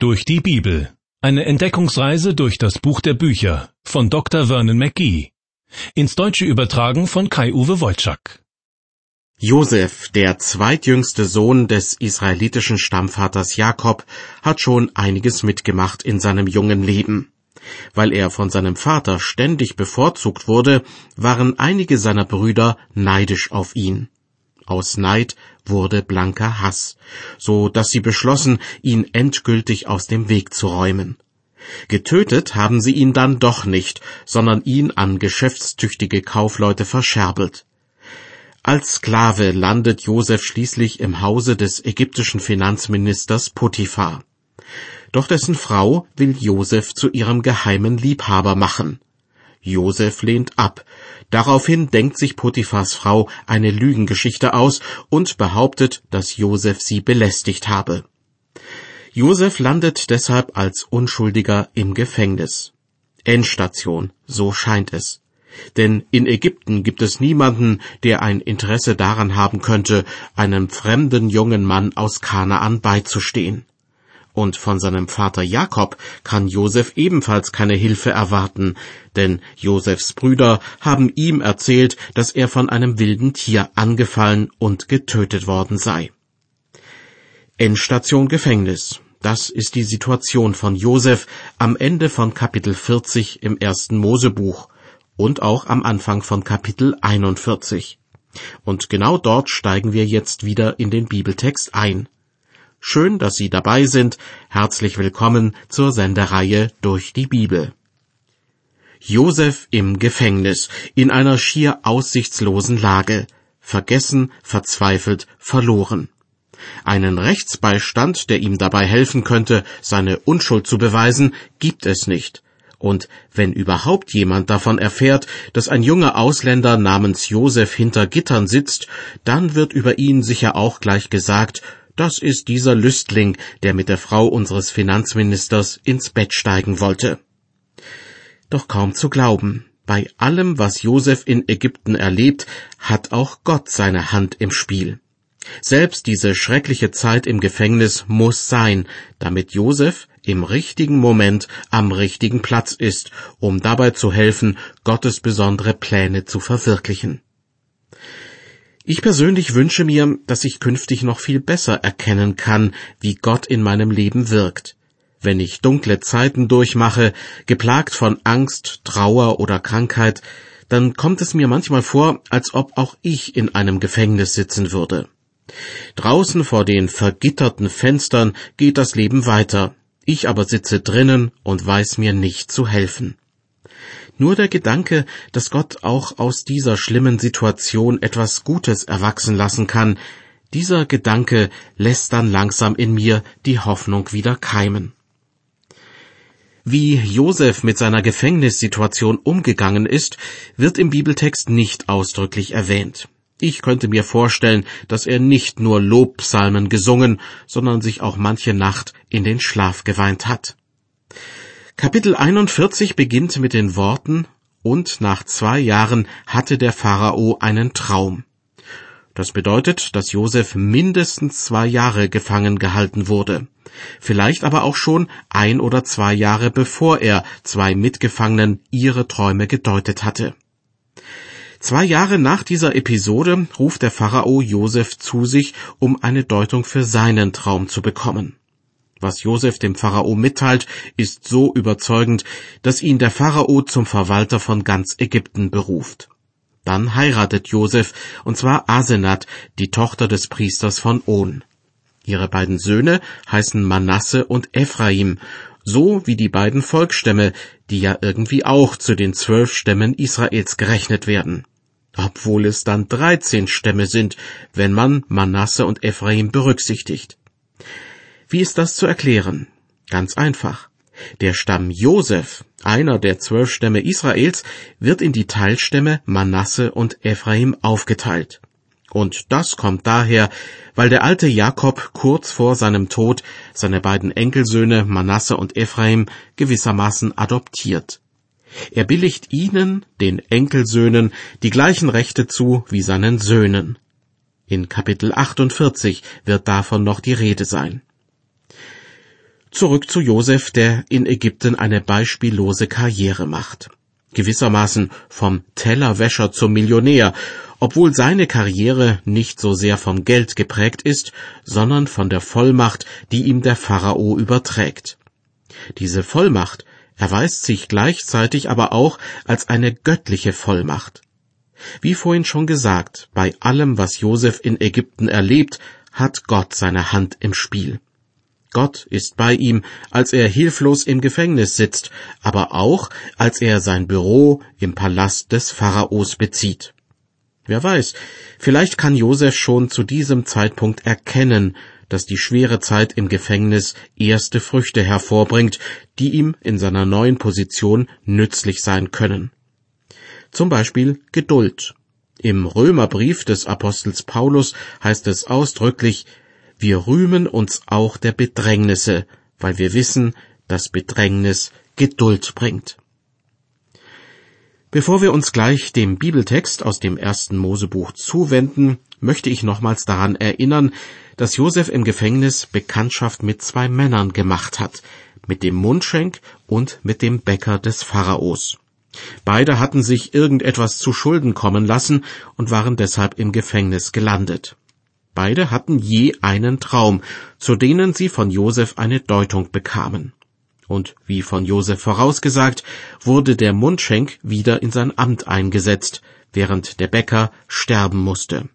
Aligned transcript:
Durch 0.00 0.24
die 0.24 0.38
Bibel. 0.38 0.92
Eine 1.20 1.44
Entdeckungsreise 1.44 2.32
durch 2.32 2.56
das 2.56 2.78
Buch 2.78 3.00
der 3.00 3.14
Bücher 3.14 3.70
von 3.82 4.10
Dr. 4.10 4.46
Vernon 4.46 4.78
McGee. 4.78 5.32
Ins 5.96 6.14
Deutsche 6.14 6.44
übertragen 6.44 7.08
von 7.08 7.28
Kai-Uwe 7.28 7.80
Wolczak. 7.80 8.40
Josef, 9.40 10.08
der 10.10 10.38
zweitjüngste 10.38 11.24
Sohn 11.24 11.66
des 11.66 11.94
israelitischen 11.94 12.78
Stammvaters 12.78 13.56
Jakob, 13.56 14.06
hat 14.40 14.60
schon 14.60 14.94
einiges 14.94 15.42
mitgemacht 15.42 16.04
in 16.04 16.20
seinem 16.20 16.46
jungen 16.46 16.84
Leben. 16.84 17.32
Weil 17.92 18.12
er 18.12 18.30
von 18.30 18.50
seinem 18.50 18.76
Vater 18.76 19.18
ständig 19.18 19.74
bevorzugt 19.74 20.46
wurde, 20.46 20.84
waren 21.16 21.58
einige 21.58 21.98
seiner 21.98 22.24
Brüder 22.24 22.76
neidisch 22.94 23.50
auf 23.50 23.74
ihn. 23.74 24.10
Aus 24.64 24.96
Neid 24.96 25.34
wurde 25.68 26.02
blanker 26.02 26.60
Hass, 26.60 26.96
so 27.38 27.68
dass 27.68 27.90
sie 27.90 28.00
beschlossen, 28.00 28.58
ihn 28.82 29.06
endgültig 29.12 29.86
aus 29.86 30.06
dem 30.06 30.28
Weg 30.28 30.54
zu 30.54 30.68
räumen. 30.68 31.18
Getötet 31.88 32.54
haben 32.54 32.80
sie 32.80 32.92
ihn 32.92 33.12
dann 33.12 33.38
doch 33.38 33.64
nicht, 33.64 34.00
sondern 34.24 34.62
ihn 34.62 34.90
an 34.92 35.18
geschäftstüchtige 35.18 36.22
Kaufleute 36.22 36.84
verscherbelt. 36.84 37.66
Als 38.62 38.96
Sklave 38.96 39.52
landet 39.52 40.02
Josef 40.02 40.42
schließlich 40.42 41.00
im 41.00 41.20
Hause 41.20 41.56
des 41.56 41.84
ägyptischen 41.84 42.40
Finanzministers 42.40 43.50
Potiphar. 43.50 44.24
Doch 45.12 45.26
dessen 45.26 45.54
Frau 45.54 46.06
will 46.16 46.36
Josef 46.38 46.94
zu 46.94 47.10
ihrem 47.10 47.42
geheimen 47.42 47.96
Liebhaber 47.96 48.56
machen. 48.56 49.00
Josef 49.68 50.22
lehnt 50.22 50.58
ab. 50.58 50.84
Daraufhin 51.30 51.90
denkt 51.90 52.18
sich 52.18 52.36
Potiphars 52.36 52.94
Frau 52.94 53.28
eine 53.46 53.70
Lügengeschichte 53.70 54.54
aus 54.54 54.80
und 55.08 55.36
behauptet, 55.36 56.02
dass 56.10 56.36
Josef 56.36 56.80
sie 56.80 57.00
belästigt 57.00 57.68
habe. 57.68 58.04
Josef 59.12 59.58
landet 59.58 60.10
deshalb 60.10 60.56
als 60.56 60.84
Unschuldiger 60.88 61.68
im 61.74 61.94
Gefängnis. 61.94 62.72
Endstation, 63.24 64.12
so 64.26 64.52
scheint 64.52 64.92
es. 64.92 65.20
Denn 65.76 66.04
in 66.10 66.26
Ägypten 66.26 66.82
gibt 66.82 67.02
es 67.02 67.20
niemanden, 67.20 67.80
der 68.04 68.22
ein 68.22 68.40
Interesse 68.40 68.96
daran 68.96 69.34
haben 69.34 69.60
könnte, 69.60 70.04
einem 70.34 70.68
fremden 70.68 71.30
jungen 71.30 71.64
Mann 71.64 71.96
aus 71.96 72.20
Kanaan 72.20 72.80
beizustehen 72.80 73.66
und 74.38 74.56
von 74.56 74.78
seinem 74.78 75.08
Vater 75.08 75.42
Jakob 75.42 75.96
kann 76.22 76.46
Josef 76.46 76.92
ebenfalls 76.96 77.50
keine 77.50 77.74
Hilfe 77.74 78.10
erwarten, 78.10 78.76
denn 79.16 79.40
Josefs 79.56 80.12
Brüder 80.12 80.60
haben 80.80 81.10
ihm 81.16 81.40
erzählt, 81.40 81.96
dass 82.14 82.30
er 82.30 82.46
von 82.46 82.70
einem 82.70 82.98
wilden 82.98 83.32
Tier 83.32 83.70
angefallen 83.74 84.50
und 84.58 84.88
getötet 84.88 85.46
worden 85.48 85.76
sei. 85.76 86.12
Endstation 87.56 88.28
Gefängnis. 88.28 89.00
Das 89.20 89.50
ist 89.50 89.74
die 89.74 89.82
Situation 89.82 90.54
von 90.54 90.76
Josef 90.76 91.26
am 91.58 91.74
Ende 91.76 92.08
von 92.08 92.32
Kapitel 92.32 92.74
40 92.74 93.42
im 93.42 93.58
ersten 93.58 93.98
Mosebuch 93.98 94.68
und 95.16 95.42
auch 95.42 95.66
am 95.66 95.82
Anfang 95.82 96.22
von 96.22 96.44
Kapitel 96.44 96.96
41. 97.00 97.98
Und 98.64 98.88
genau 98.88 99.18
dort 99.18 99.50
steigen 99.50 99.92
wir 99.92 100.06
jetzt 100.06 100.44
wieder 100.44 100.78
in 100.78 100.92
den 100.92 101.06
Bibeltext 101.06 101.74
ein. 101.74 102.08
Schön, 102.80 103.18
dass 103.18 103.34
Sie 103.34 103.50
dabei 103.50 103.86
sind. 103.86 104.18
Herzlich 104.48 104.98
willkommen 104.98 105.56
zur 105.68 105.92
Sendereihe 105.92 106.70
durch 106.80 107.12
die 107.12 107.26
Bibel. 107.26 107.72
Josef 109.00 109.66
im 109.70 109.98
Gefängnis, 109.98 110.68
in 110.94 111.10
einer 111.10 111.38
schier 111.38 111.80
aussichtslosen 111.82 112.80
Lage, 112.80 113.26
vergessen, 113.60 114.32
verzweifelt, 114.42 115.26
verloren. 115.38 116.08
Einen 116.84 117.18
Rechtsbeistand, 117.18 118.30
der 118.30 118.40
ihm 118.40 118.58
dabei 118.58 118.86
helfen 118.86 119.22
könnte, 119.24 119.64
seine 119.80 120.18
Unschuld 120.20 120.66
zu 120.66 120.78
beweisen, 120.78 121.34
gibt 121.58 121.84
es 121.84 122.06
nicht. 122.06 122.42
Und 122.78 123.08
wenn 123.32 123.52
überhaupt 123.52 124.14
jemand 124.14 124.50
davon 124.50 124.78
erfährt, 124.78 125.26
dass 125.52 125.68
ein 125.68 125.82
junger 125.82 126.16
Ausländer 126.16 126.78
namens 126.78 127.28
Josef 127.28 127.74
hinter 127.74 128.06
Gittern 128.06 128.46
sitzt, 128.46 128.86
dann 129.24 129.54
wird 129.54 129.72
über 129.72 129.98
ihn 129.98 130.22
sicher 130.22 130.54
auch 130.54 130.78
gleich 130.80 131.10
gesagt, 131.10 131.62
das 131.98 132.18
ist 132.18 132.48
dieser 132.48 132.74
Lüstling, 132.74 133.36
der 133.62 133.74
mit 133.74 133.88
der 133.88 133.98
Frau 133.98 134.26
unseres 134.26 134.70
Finanzministers 134.70 135.80
ins 135.84 136.10
Bett 136.10 136.32
steigen 136.32 136.80
wollte. 136.80 137.18
Doch 138.50 138.68
kaum 138.68 138.94
zu 138.94 139.10
glauben, 139.10 139.66
bei 139.84 140.08
allem, 140.16 140.58
was 140.58 140.82
Josef 140.82 141.22
in 141.26 141.48
Ägypten 141.48 141.94
erlebt, 141.94 142.46
hat 142.78 143.12
auch 143.12 143.38
Gott 143.42 143.70
seine 143.70 144.12
Hand 144.12 144.36
im 144.38 144.50
Spiel. 144.50 145.00
Selbst 145.62 146.06
diese 146.06 146.34
schreckliche 146.34 146.90
Zeit 146.90 147.26
im 147.26 147.40
Gefängnis 147.40 148.04
muss 148.06 148.48
sein, 148.48 148.86
damit 149.18 149.52
Josef 149.52 150.08
im 150.22 150.44
richtigen 150.44 150.98
Moment 150.98 151.48
am 151.70 151.90
richtigen 151.90 152.42
Platz 152.42 152.72
ist, 152.72 153.10
um 153.38 153.60
dabei 153.60 153.90
zu 153.90 154.12
helfen, 154.12 154.58
Gottes 154.84 155.20
besondere 155.20 155.74
Pläne 155.74 156.26
zu 156.26 156.38
verwirklichen. 156.38 157.22
Ich 158.90 159.02
persönlich 159.02 159.52
wünsche 159.52 159.84
mir, 159.84 160.16
dass 160.26 160.44
ich 160.44 160.60
künftig 160.60 161.02
noch 161.02 161.20
viel 161.20 161.40
besser 161.40 161.74
erkennen 161.74 162.36
kann, 162.36 162.72
wie 163.00 163.16
Gott 163.16 163.44
in 163.44 163.62
meinem 163.62 163.90
Leben 163.90 164.30
wirkt. 164.30 164.76
Wenn 165.20 165.40
ich 165.40 165.60
dunkle 165.60 166.00
Zeiten 166.00 166.48
durchmache, 166.48 167.12
geplagt 167.44 167.92
von 167.92 168.18
Angst, 168.24 168.80
Trauer 168.84 169.40
oder 169.40 169.60
Krankheit, 169.60 170.22
dann 170.70 170.94
kommt 170.94 171.20
es 171.20 171.34
mir 171.34 171.48
manchmal 171.48 171.82
vor, 171.82 172.22
als 172.30 172.54
ob 172.54 172.78
auch 172.78 172.96
ich 173.02 173.36
in 173.36 173.54
einem 173.54 173.78
Gefängnis 173.78 174.32
sitzen 174.32 174.72
würde. 174.72 175.06
Draußen 175.94 176.42
vor 176.42 176.64
den 176.64 176.88
vergitterten 176.88 177.68
Fenstern 177.68 178.32
geht 178.56 178.78
das 178.78 178.94
Leben 178.94 179.26
weiter, 179.26 179.74
ich 180.06 180.30
aber 180.30 180.46
sitze 180.46 180.80
drinnen 180.80 181.30
und 181.42 181.66
weiß 181.66 181.98
mir 181.98 182.14
nicht 182.14 182.50
zu 182.50 182.66
helfen. 182.66 183.18
Nur 184.18 184.34
der 184.34 184.48
Gedanke, 184.48 185.06
dass 185.32 185.50
Gott 185.50 185.84
auch 185.84 186.18
aus 186.18 186.44
dieser 186.44 186.76
schlimmen 186.76 187.20
Situation 187.20 188.02
etwas 188.02 188.42
Gutes 188.42 188.84
erwachsen 188.84 189.36
lassen 189.36 189.68
kann, 189.68 189.98
dieser 190.52 190.86
Gedanke 190.86 191.50
lässt 191.76 192.12
dann 192.12 192.30
langsam 192.30 192.74
in 192.74 192.92
mir 192.94 193.22
die 193.46 193.60
Hoffnung 193.60 194.12
wieder 194.12 194.34
keimen. 194.34 194.92
Wie 196.64 196.96
Josef 196.96 197.62
mit 197.62 197.78
seiner 197.78 198.02
Gefängnissituation 198.02 199.16
umgegangen 199.16 199.86
ist, 199.86 200.18
wird 200.56 200.76
im 200.76 200.90
Bibeltext 200.90 201.48
nicht 201.48 201.88
ausdrücklich 201.88 202.52
erwähnt. 202.52 203.08
Ich 203.40 203.62
könnte 203.62 203.88
mir 203.88 204.04
vorstellen, 204.04 204.66
dass 204.86 205.06
er 205.06 205.18
nicht 205.18 205.60
nur 205.60 205.80
Lobpsalmen 205.80 206.68
gesungen, 206.68 207.20
sondern 207.46 207.80
sich 207.80 208.00
auch 208.00 208.16
manche 208.16 208.52
Nacht 208.52 208.92
in 209.08 209.24
den 209.24 209.40
Schlaf 209.40 209.84
geweint 209.84 210.26
hat. 210.26 210.57
Kapitel 211.80 212.16
41 212.16 212.96
beginnt 212.96 213.38
mit 213.38 213.52
den 213.52 213.76
Worten 213.76 214.26
Und 214.64 215.00
nach 215.00 215.22
zwei 215.22 215.60
Jahren 215.60 216.08
hatte 216.26 216.58
der 216.58 216.72
Pharao 216.72 217.36
einen 217.38 217.72
Traum. 217.72 218.24
Das 219.14 219.30
bedeutet, 219.30 219.94
dass 219.94 220.10
Josef 220.10 220.56
mindestens 220.56 221.44
zwei 221.44 221.68
Jahre 221.68 222.08
gefangen 222.08 222.58
gehalten 222.58 223.06
wurde, 223.06 223.46
vielleicht 224.00 224.42
aber 224.42 224.64
auch 224.64 224.74
schon 224.74 225.06
ein 225.28 225.60
oder 225.60 225.84
zwei 225.84 226.14
Jahre 226.14 226.50
bevor 226.50 226.98
er 226.98 227.22
zwei 227.44 227.76
Mitgefangenen 227.76 228.60
ihre 228.72 229.06
Träume 229.06 229.46
gedeutet 229.46 230.02
hatte. 230.02 230.34
Zwei 231.60 231.84
Jahre 231.84 232.18
nach 232.18 232.42
dieser 232.42 232.74
Episode 232.74 233.46
ruft 233.56 233.82
der 233.82 233.92
Pharao 233.92 234.42
Josef 234.42 234.98
zu 234.98 235.26
sich, 235.26 235.54
um 235.78 236.02
eine 236.02 236.24
Deutung 236.24 236.64
für 236.64 236.82
seinen 236.82 237.32
Traum 237.32 237.68
zu 237.68 237.82
bekommen. 237.82 238.34
Was 239.00 239.22
Josef 239.22 239.58
dem 239.58 239.74
Pharao 239.74 240.14
mitteilt, 240.14 240.66
ist 240.96 241.26
so 241.26 241.54
überzeugend, 241.54 242.24
dass 242.62 242.82
ihn 242.82 242.98
der 242.98 243.10
Pharao 243.10 243.62
zum 243.62 243.86
Verwalter 243.86 244.40
von 244.40 244.64
ganz 244.64 244.96
Ägypten 244.98 245.50
beruft. 245.50 246.08
Dann 246.64 246.94
heiratet 246.94 247.48
Josef, 247.48 247.92
und 248.24 248.36
zwar 248.36 248.68
Asenat, 248.68 249.26
die 249.58 249.70
Tochter 249.70 250.08
des 250.08 250.26
Priesters 250.26 250.78
von 250.78 251.02
On. 251.06 251.44
Ihre 252.04 252.28
beiden 252.28 252.58
Söhne 252.58 253.00
heißen 253.30 253.62
Manasse 253.62 254.24
und 254.24 254.48
Ephraim, 254.52 255.18
so 255.62 256.06
wie 256.06 256.16
die 256.16 256.28
beiden 256.28 256.62
Volksstämme, 256.62 257.32
die 257.70 257.80
ja 257.80 257.98
irgendwie 258.00 258.44
auch 258.44 258.76
zu 258.76 258.96
den 258.96 259.12
zwölf 259.12 259.52
Stämmen 259.52 259.94
Israels 259.94 260.56
gerechnet 260.56 261.06
werden. 261.06 261.44
Obwohl 261.96 262.46
es 262.46 262.64
dann 262.64 262.88
dreizehn 262.88 263.48
Stämme 263.48 263.86
sind, 263.86 264.16
wenn 264.54 264.72
man 264.72 265.04
Manasse 265.08 265.66
und 265.66 265.84
Ephraim 265.84 266.30
berücksichtigt. 266.30 267.18
Wie 268.30 268.40
ist 268.40 268.58
das 268.58 268.76
zu 268.76 268.86
erklären? 268.86 269.48
Ganz 269.88 270.18
einfach. 270.18 270.68
Der 271.22 271.32
Stamm 271.32 271.70
Josef, 271.70 272.44
einer 272.62 272.98
der 272.98 273.18
zwölf 273.18 273.50
Stämme 273.50 273.80
Israels, 273.80 274.42
wird 274.78 275.00
in 275.00 275.12
die 275.12 275.26
Teilstämme 275.26 276.02
Manasse 276.04 276.72
und 276.72 277.02
Ephraim 277.04 277.56
aufgeteilt. 277.62 278.42
Und 278.90 279.32
das 279.32 279.56
kommt 279.56 279.86
daher, 279.86 280.28
weil 280.74 280.90
der 280.90 281.04
alte 281.04 281.26
Jakob 281.26 281.90
kurz 281.94 282.30
vor 282.30 282.54
seinem 282.54 282.90
Tod 282.90 283.22
seine 283.54 283.80
beiden 283.80 284.12
Enkelsöhne 284.12 284.84
Manasse 284.84 285.36
und 285.36 285.56
Ephraim 285.56 286.04
gewissermaßen 286.36 287.16
adoptiert. 287.16 288.00
Er 288.72 288.84
billigt 288.84 289.32
ihnen, 289.32 289.86
den 290.00 290.18
Enkelsöhnen, 290.18 291.12
die 291.42 291.50
gleichen 291.50 291.88
Rechte 291.88 292.26
zu 292.26 292.64
wie 292.68 292.82
seinen 292.82 293.18
Söhnen. 293.18 293.78
In 294.46 294.68
Kapitel 294.68 295.12
48 295.14 296.02
wird 296.24 296.46
davon 296.48 296.82
noch 296.82 297.00
die 297.00 297.12
Rede 297.12 297.44
sein. 297.46 297.82
Zurück 299.50 299.90
zu 299.90 300.00
Josef, 300.00 300.50
der 300.50 300.84
in 300.88 301.06
Ägypten 301.06 301.54
eine 301.54 301.80
beispiellose 301.80 302.66
Karriere 302.66 303.26
macht. 303.26 303.70
Gewissermaßen 304.14 304.90
vom 305.08 305.44
Tellerwäscher 305.54 306.32
zum 306.32 306.52
Millionär, 306.52 307.14
obwohl 307.60 307.94
seine 307.94 308.26
Karriere 308.26 309.00
nicht 309.04 309.40
so 309.40 309.54
sehr 309.54 309.76
vom 309.76 310.04
Geld 310.04 310.36
geprägt 310.36 310.82
ist, 310.82 311.12
sondern 311.44 311.86
von 311.86 312.08
der 312.08 312.20
Vollmacht, 312.20 312.86
die 313.10 313.24
ihm 313.24 313.42
der 313.42 313.56
Pharao 313.56 314.18
überträgt. 314.18 314.98
Diese 315.78 316.02
Vollmacht 316.02 316.64
erweist 316.96 317.44
sich 317.44 317.68
gleichzeitig 317.68 318.50
aber 318.50 318.72
auch 318.72 318.98
als 319.24 319.48
eine 319.48 319.72
göttliche 319.72 320.32
Vollmacht. 320.32 321.02
Wie 321.80 321.94
vorhin 321.94 322.24
schon 322.24 322.46
gesagt, 322.46 323.08
bei 323.14 323.34
allem, 323.40 323.78
was 323.78 324.00
Josef 324.00 324.40
in 324.42 324.60
Ägypten 324.60 325.08
erlebt, 325.08 325.58
hat 325.92 326.24
Gott 326.26 326.54
seine 326.54 326.92
Hand 326.92 327.16
im 327.20 327.34
Spiel. 327.34 327.80
Gott 328.52 328.86
ist 328.90 329.16
bei 329.16 329.34
ihm, 329.34 329.62
als 329.90 330.12
er 330.12 330.26
hilflos 330.26 330.84
im 330.84 331.00
Gefängnis 331.00 331.56
sitzt, 331.56 331.90
aber 332.22 332.54
auch, 332.54 332.88
als 333.16 333.40
er 333.40 333.60
sein 333.60 333.86
Büro 333.86 334.42
im 334.58 334.74
Palast 334.74 335.32
des 335.32 335.50
Pharaos 335.50 336.16
bezieht. 336.16 336.74
Wer 337.46 337.62
weiß, 337.62 337.94
vielleicht 338.38 338.78
kann 338.78 338.94
Josef 338.94 339.34
schon 339.34 339.70
zu 339.70 339.82
diesem 339.82 340.26
Zeitpunkt 340.26 340.86
erkennen, 340.86 341.56
dass 341.88 342.04
die 342.04 342.18
schwere 342.18 342.60
Zeit 342.60 342.92
im 342.94 343.08
Gefängnis 343.08 343.74
erste 343.96 344.40
Früchte 344.40 344.82
hervorbringt, 344.82 345.58
die 345.98 346.10
ihm 346.10 346.36
in 346.42 346.58
seiner 346.58 346.84
neuen 346.84 347.18
Position 347.18 347.88
nützlich 348.04 348.62
sein 348.62 348.90
können. 348.90 349.30
Zum 350.30 350.50
Beispiel 350.50 351.00
Geduld. 351.12 351.74
Im 352.20 352.46
Römerbrief 352.46 353.24
des 353.24 353.46
Apostels 353.46 354.02
Paulus 354.02 354.52
heißt 354.82 355.06
es 355.06 355.24
ausdrücklich, 355.24 356.04
wir 356.58 356.86
rühmen 356.86 357.26
uns 357.26 357.62
auch 357.66 357.96
der 357.96 358.12
Bedrängnisse, 358.12 359.06
weil 359.38 359.58
wir 359.58 359.72
wissen, 359.72 360.14
dass 360.48 360.68
Bedrängnis 360.68 361.52
Geduld 361.76 362.34
bringt. 362.34 362.76
Bevor 364.70 365.00
wir 365.00 365.12
uns 365.12 365.32
gleich 365.32 365.72
dem 365.72 365.96
Bibeltext 365.96 366.62
aus 366.62 366.80
dem 366.80 366.98
ersten 366.98 367.38
Mosebuch 367.38 367.92
zuwenden, 367.92 368.78
möchte 369.00 369.30
ich 369.30 369.42
nochmals 369.42 369.84
daran 369.84 370.16
erinnern, 370.16 370.74
dass 371.16 371.36
Josef 371.36 371.68
im 371.68 371.84
Gefängnis 371.84 372.46
Bekanntschaft 372.46 373.22
mit 373.22 373.40
zwei 373.40 373.68
Männern 373.68 374.12
gemacht 374.12 374.60
hat, 374.60 374.82
mit 375.26 375.42
dem 375.42 375.54
Mundschenk 375.54 376.20
und 376.46 376.80
mit 376.82 377.00
dem 377.00 377.20
Bäcker 377.20 377.58
des 377.58 377.82
Pharaos. 377.82 378.58
Beide 379.24 379.58
hatten 379.58 379.82
sich 379.82 380.14
irgendetwas 380.14 380.78
zu 380.78 380.92
Schulden 380.92 381.34
kommen 381.34 381.64
lassen 381.64 382.04
und 382.36 382.50
waren 382.50 382.76
deshalb 382.76 383.18
im 383.18 383.32
Gefängnis 383.32 383.92
gelandet. 383.92 384.56
Beide 385.18 385.50
hatten 385.50 385.80
je 385.80 386.14
einen 386.20 386.60
Traum, 386.60 387.02
zu 387.38 387.56
denen 387.56 387.92
sie 387.92 388.08
von 388.08 388.30
Josef 388.30 388.78
eine 388.78 389.00
Deutung 389.00 389.50
bekamen 389.50 390.12
und 390.68 390.94
wie 391.06 391.22
von 391.22 391.44
Josef 391.44 391.80
vorausgesagt, 391.80 392.62
wurde 393.00 393.34
der 393.34 393.52
Mundschenk 393.52 394.20
wieder 394.22 394.62
in 394.62 394.70
sein 394.70 394.96
Amt 394.96 395.26
eingesetzt, 395.26 396.02
während 396.32 396.78
der 396.78 396.86
Bäcker 396.86 397.32
sterben 397.48 397.98
musste. 397.98 398.48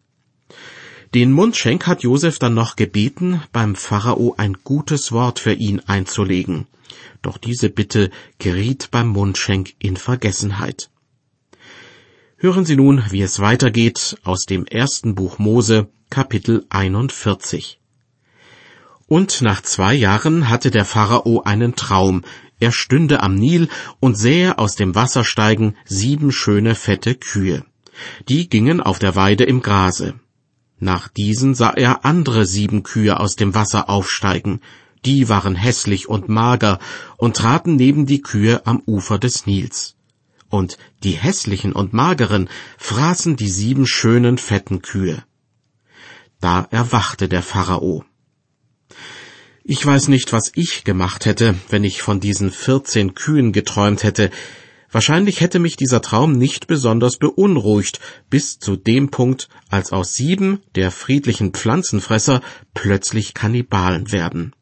Den 1.14 1.34
Mundschenk 1.34 1.86
hat 1.86 2.02
Josef 2.02 2.40
dann 2.40 2.54
noch 2.54 2.78
gebeten, 2.78 3.44
beim 3.52 3.76
Pharao 3.76 4.36
ein 4.38 4.54
gutes 4.64 5.12
Wort 5.12 5.40
für 5.40 5.54
ihn 5.54 5.82
einzulegen. 5.82 6.68
Doch 7.22 7.38
diese 7.38 7.70
Bitte 7.70 8.10
geriet 8.40 8.88
beim 8.90 9.10
Mundschenk 9.10 9.74
in 9.80 9.98
Vergessenheit. 9.98 10.90
Hören 12.44 12.66
Sie 12.66 12.76
nun, 12.76 13.02
wie 13.10 13.22
es 13.22 13.40
weitergeht 13.40 14.18
aus 14.26 14.46
dem 14.46 14.66
ersten 14.66 15.16
Buch 15.16 15.40
Mose, 15.40 15.88
Kapitel 16.10 16.66
41. 16.68 17.80
Und 19.08 19.42
nach 19.42 19.62
zwei 19.62 19.94
Jahren 19.94 20.50
hatte 20.50 20.70
der 20.70 20.84
Pharao 20.84 21.44
einen 21.44 21.76
Traum. 21.76 22.24
Er 22.60 22.74
stünde 22.74 23.24
am 23.24 23.36
Nil 23.36 23.70
und 24.02 24.18
sähe 24.18 24.58
aus 24.58 24.76
dem 24.76 24.94
Wasser 24.94 25.24
steigen 25.24 25.78
sieben 25.86 26.34
schöne 26.34 26.76
fette 26.76 27.16
Kühe. 27.16 27.64
Die 28.28 28.50
gingen 28.50 28.82
auf 28.82 29.00
der 29.00 29.16
Weide 29.16 29.46
im 29.46 29.62
Grase. 29.62 30.16
Nach 30.80 31.08
diesen 31.08 31.56
sah 31.56 31.70
er 31.70 32.04
andere 32.04 32.46
sieben 32.46 32.84
Kühe 32.84 33.22
aus 33.22 33.38
dem 33.38 33.56
Wasser 33.56 33.90
aufsteigen. 33.90 34.60
Die 35.06 35.30
waren 35.30 35.56
hässlich 35.56 36.10
und 36.10 36.28
mager 36.28 36.80
und 37.16 37.38
traten 37.38 37.78
neben 37.78 38.06
die 38.06 38.22
Kühe 38.22 38.68
am 38.68 38.84
Ufer 38.86 39.18
des 39.18 39.46
Nils. 39.46 39.96
Und 40.54 40.78
die 41.02 41.14
hässlichen 41.14 41.74
und 41.74 41.94
mageren 41.94 42.48
fraßen 42.78 43.36
die 43.36 43.50
sieben 43.50 43.88
schönen 43.88 44.38
fetten 44.38 44.84
Kühe. 44.84 45.24
Da 46.42 46.68
erwachte 46.70 47.28
der 47.28 47.42
Pharao. 47.42 48.06
Ich 49.64 49.84
weiß 49.84 50.10
nicht, 50.10 50.32
was 50.32 50.52
ich 50.54 50.84
gemacht 50.84 51.26
hätte, 51.26 51.56
wenn 51.70 51.84
ich 51.84 52.04
von 52.04 52.20
diesen 52.20 52.52
vierzehn 52.52 53.16
Kühen 53.16 53.52
geträumt 53.52 54.04
hätte. 54.04 54.30
Wahrscheinlich 54.92 55.42
hätte 55.42 55.58
mich 55.58 55.76
dieser 55.76 56.04
Traum 56.04 56.34
nicht 56.34 56.68
besonders 56.68 57.18
beunruhigt, 57.18 58.00
bis 58.30 58.60
zu 58.60 58.76
dem 58.76 59.10
Punkt, 59.10 59.50
als 59.70 59.92
aus 59.92 60.14
sieben 60.14 60.62
der 60.76 60.92
friedlichen 60.92 61.54
Pflanzenfresser 61.54 62.42
plötzlich 62.76 63.34
Kannibalen 63.34 64.12
werden. 64.12 64.54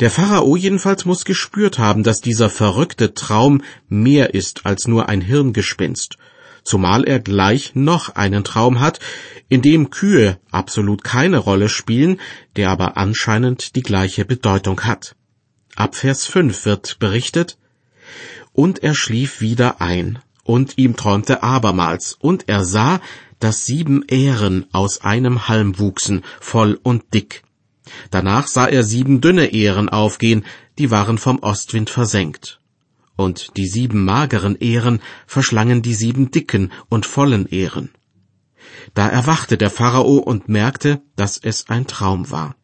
Der 0.00 0.10
Pharao 0.10 0.56
jedenfalls 0.56 1.04
muss 1.04 1.24
gespürt 1.24 1.78
haben, 1.78 2.02
dass 2.02 2.20
dieser 2.20 2.50
verrückte 2.50 3.14
Traum 3.14 3.62
mehr 3.88 4.34
ist 4.34 4.66
als 4.66 4.86
nur 4.86 5.08
ein 5.08 5.20
Hirngespinst, 5.20 6.16
zumal 6.64 7.04
er 7.04 7.20
gleich 7.20 7.74
noch 7.74 8.14
einen 8.14 8.44
Traum 8.44 8.80
hat, 8.80 9.00
in 9.48 9.62
dem 9.62 9.90
Kühe 9.90 10.38
absolut 10.50 11.04
keine 11.04 11.38
Rolle 11.38 11.68
spielen, 11.68 12.20
der 12.56 12.70
aber 12.70 12.96
anscheinend 12.96 13.76
die 13.76 13.82
gleiche 13.82 14.24
Bedeutung 14.24 14.80
hat. 14.82 15.14
Ab 15.76 15.94
Vers 15.94 16.26
5 16.26 16.64
wird 16.64 16.98
berichtet, 16.98 17.58
und 18.52 18.82
er 18.82 18.94
schlief 18.94 19.40
wieder 19.40 19.80
ein, 19.80 20.20
und 20.44 20.78
ihm 20.78 20.96
träumte 20.96 21.42
abermals, 21.42 22.16
und 22.20 22.48
er 22.48 22.64
sah, 22.64 23.00
dass 23.40 23.66
sieben 23.66 24.04
Ähren 24.08 24.66
aus 24.72 25.02
einem 25.02 25.48
Halm 25.48 25.78
wuchsen, 25.78 26.22
voll 26.40 26.78
und 26.82 27.02
dick. 27.12 27.43
Danach 28.10 28.46
sah 28.46 28.66
er 28.66 28.82
sieben 28.82 29.20
dünne 29.20 29.52
Ähren 29.52 29.88
aufgehen, 29.88 30.44
die 30.78 30.90
waren 30.90 31.18
vom 31.18 31.38
Ostwind 31.40 31.90
versenkt 31.90 32.60
und 33.16 33.56
die 33.56 33.66
sieben 33.66 34.04
mageren 34.04 34.56
Ähren 34.56 35.00
verschlangen 35.26 35.82
die 35.82 35.94
sieben 35.94 36.30
dicken 36.30 36.72
und 36.88 37.06
vollen 37.06 37.46
Ähren. 37.46 37.90
Da 38.92 39.08
erwachte 39.08 39.56
der 39.56 39.70
Pharao 39.70 40.16
und 40.16 40.48
merkte, 40.48 41.00
dass 41.16 41.38
es 41.38 41.68
ein 41.68 41.86
Traum 41.86 42.30
war. 42.30 42.56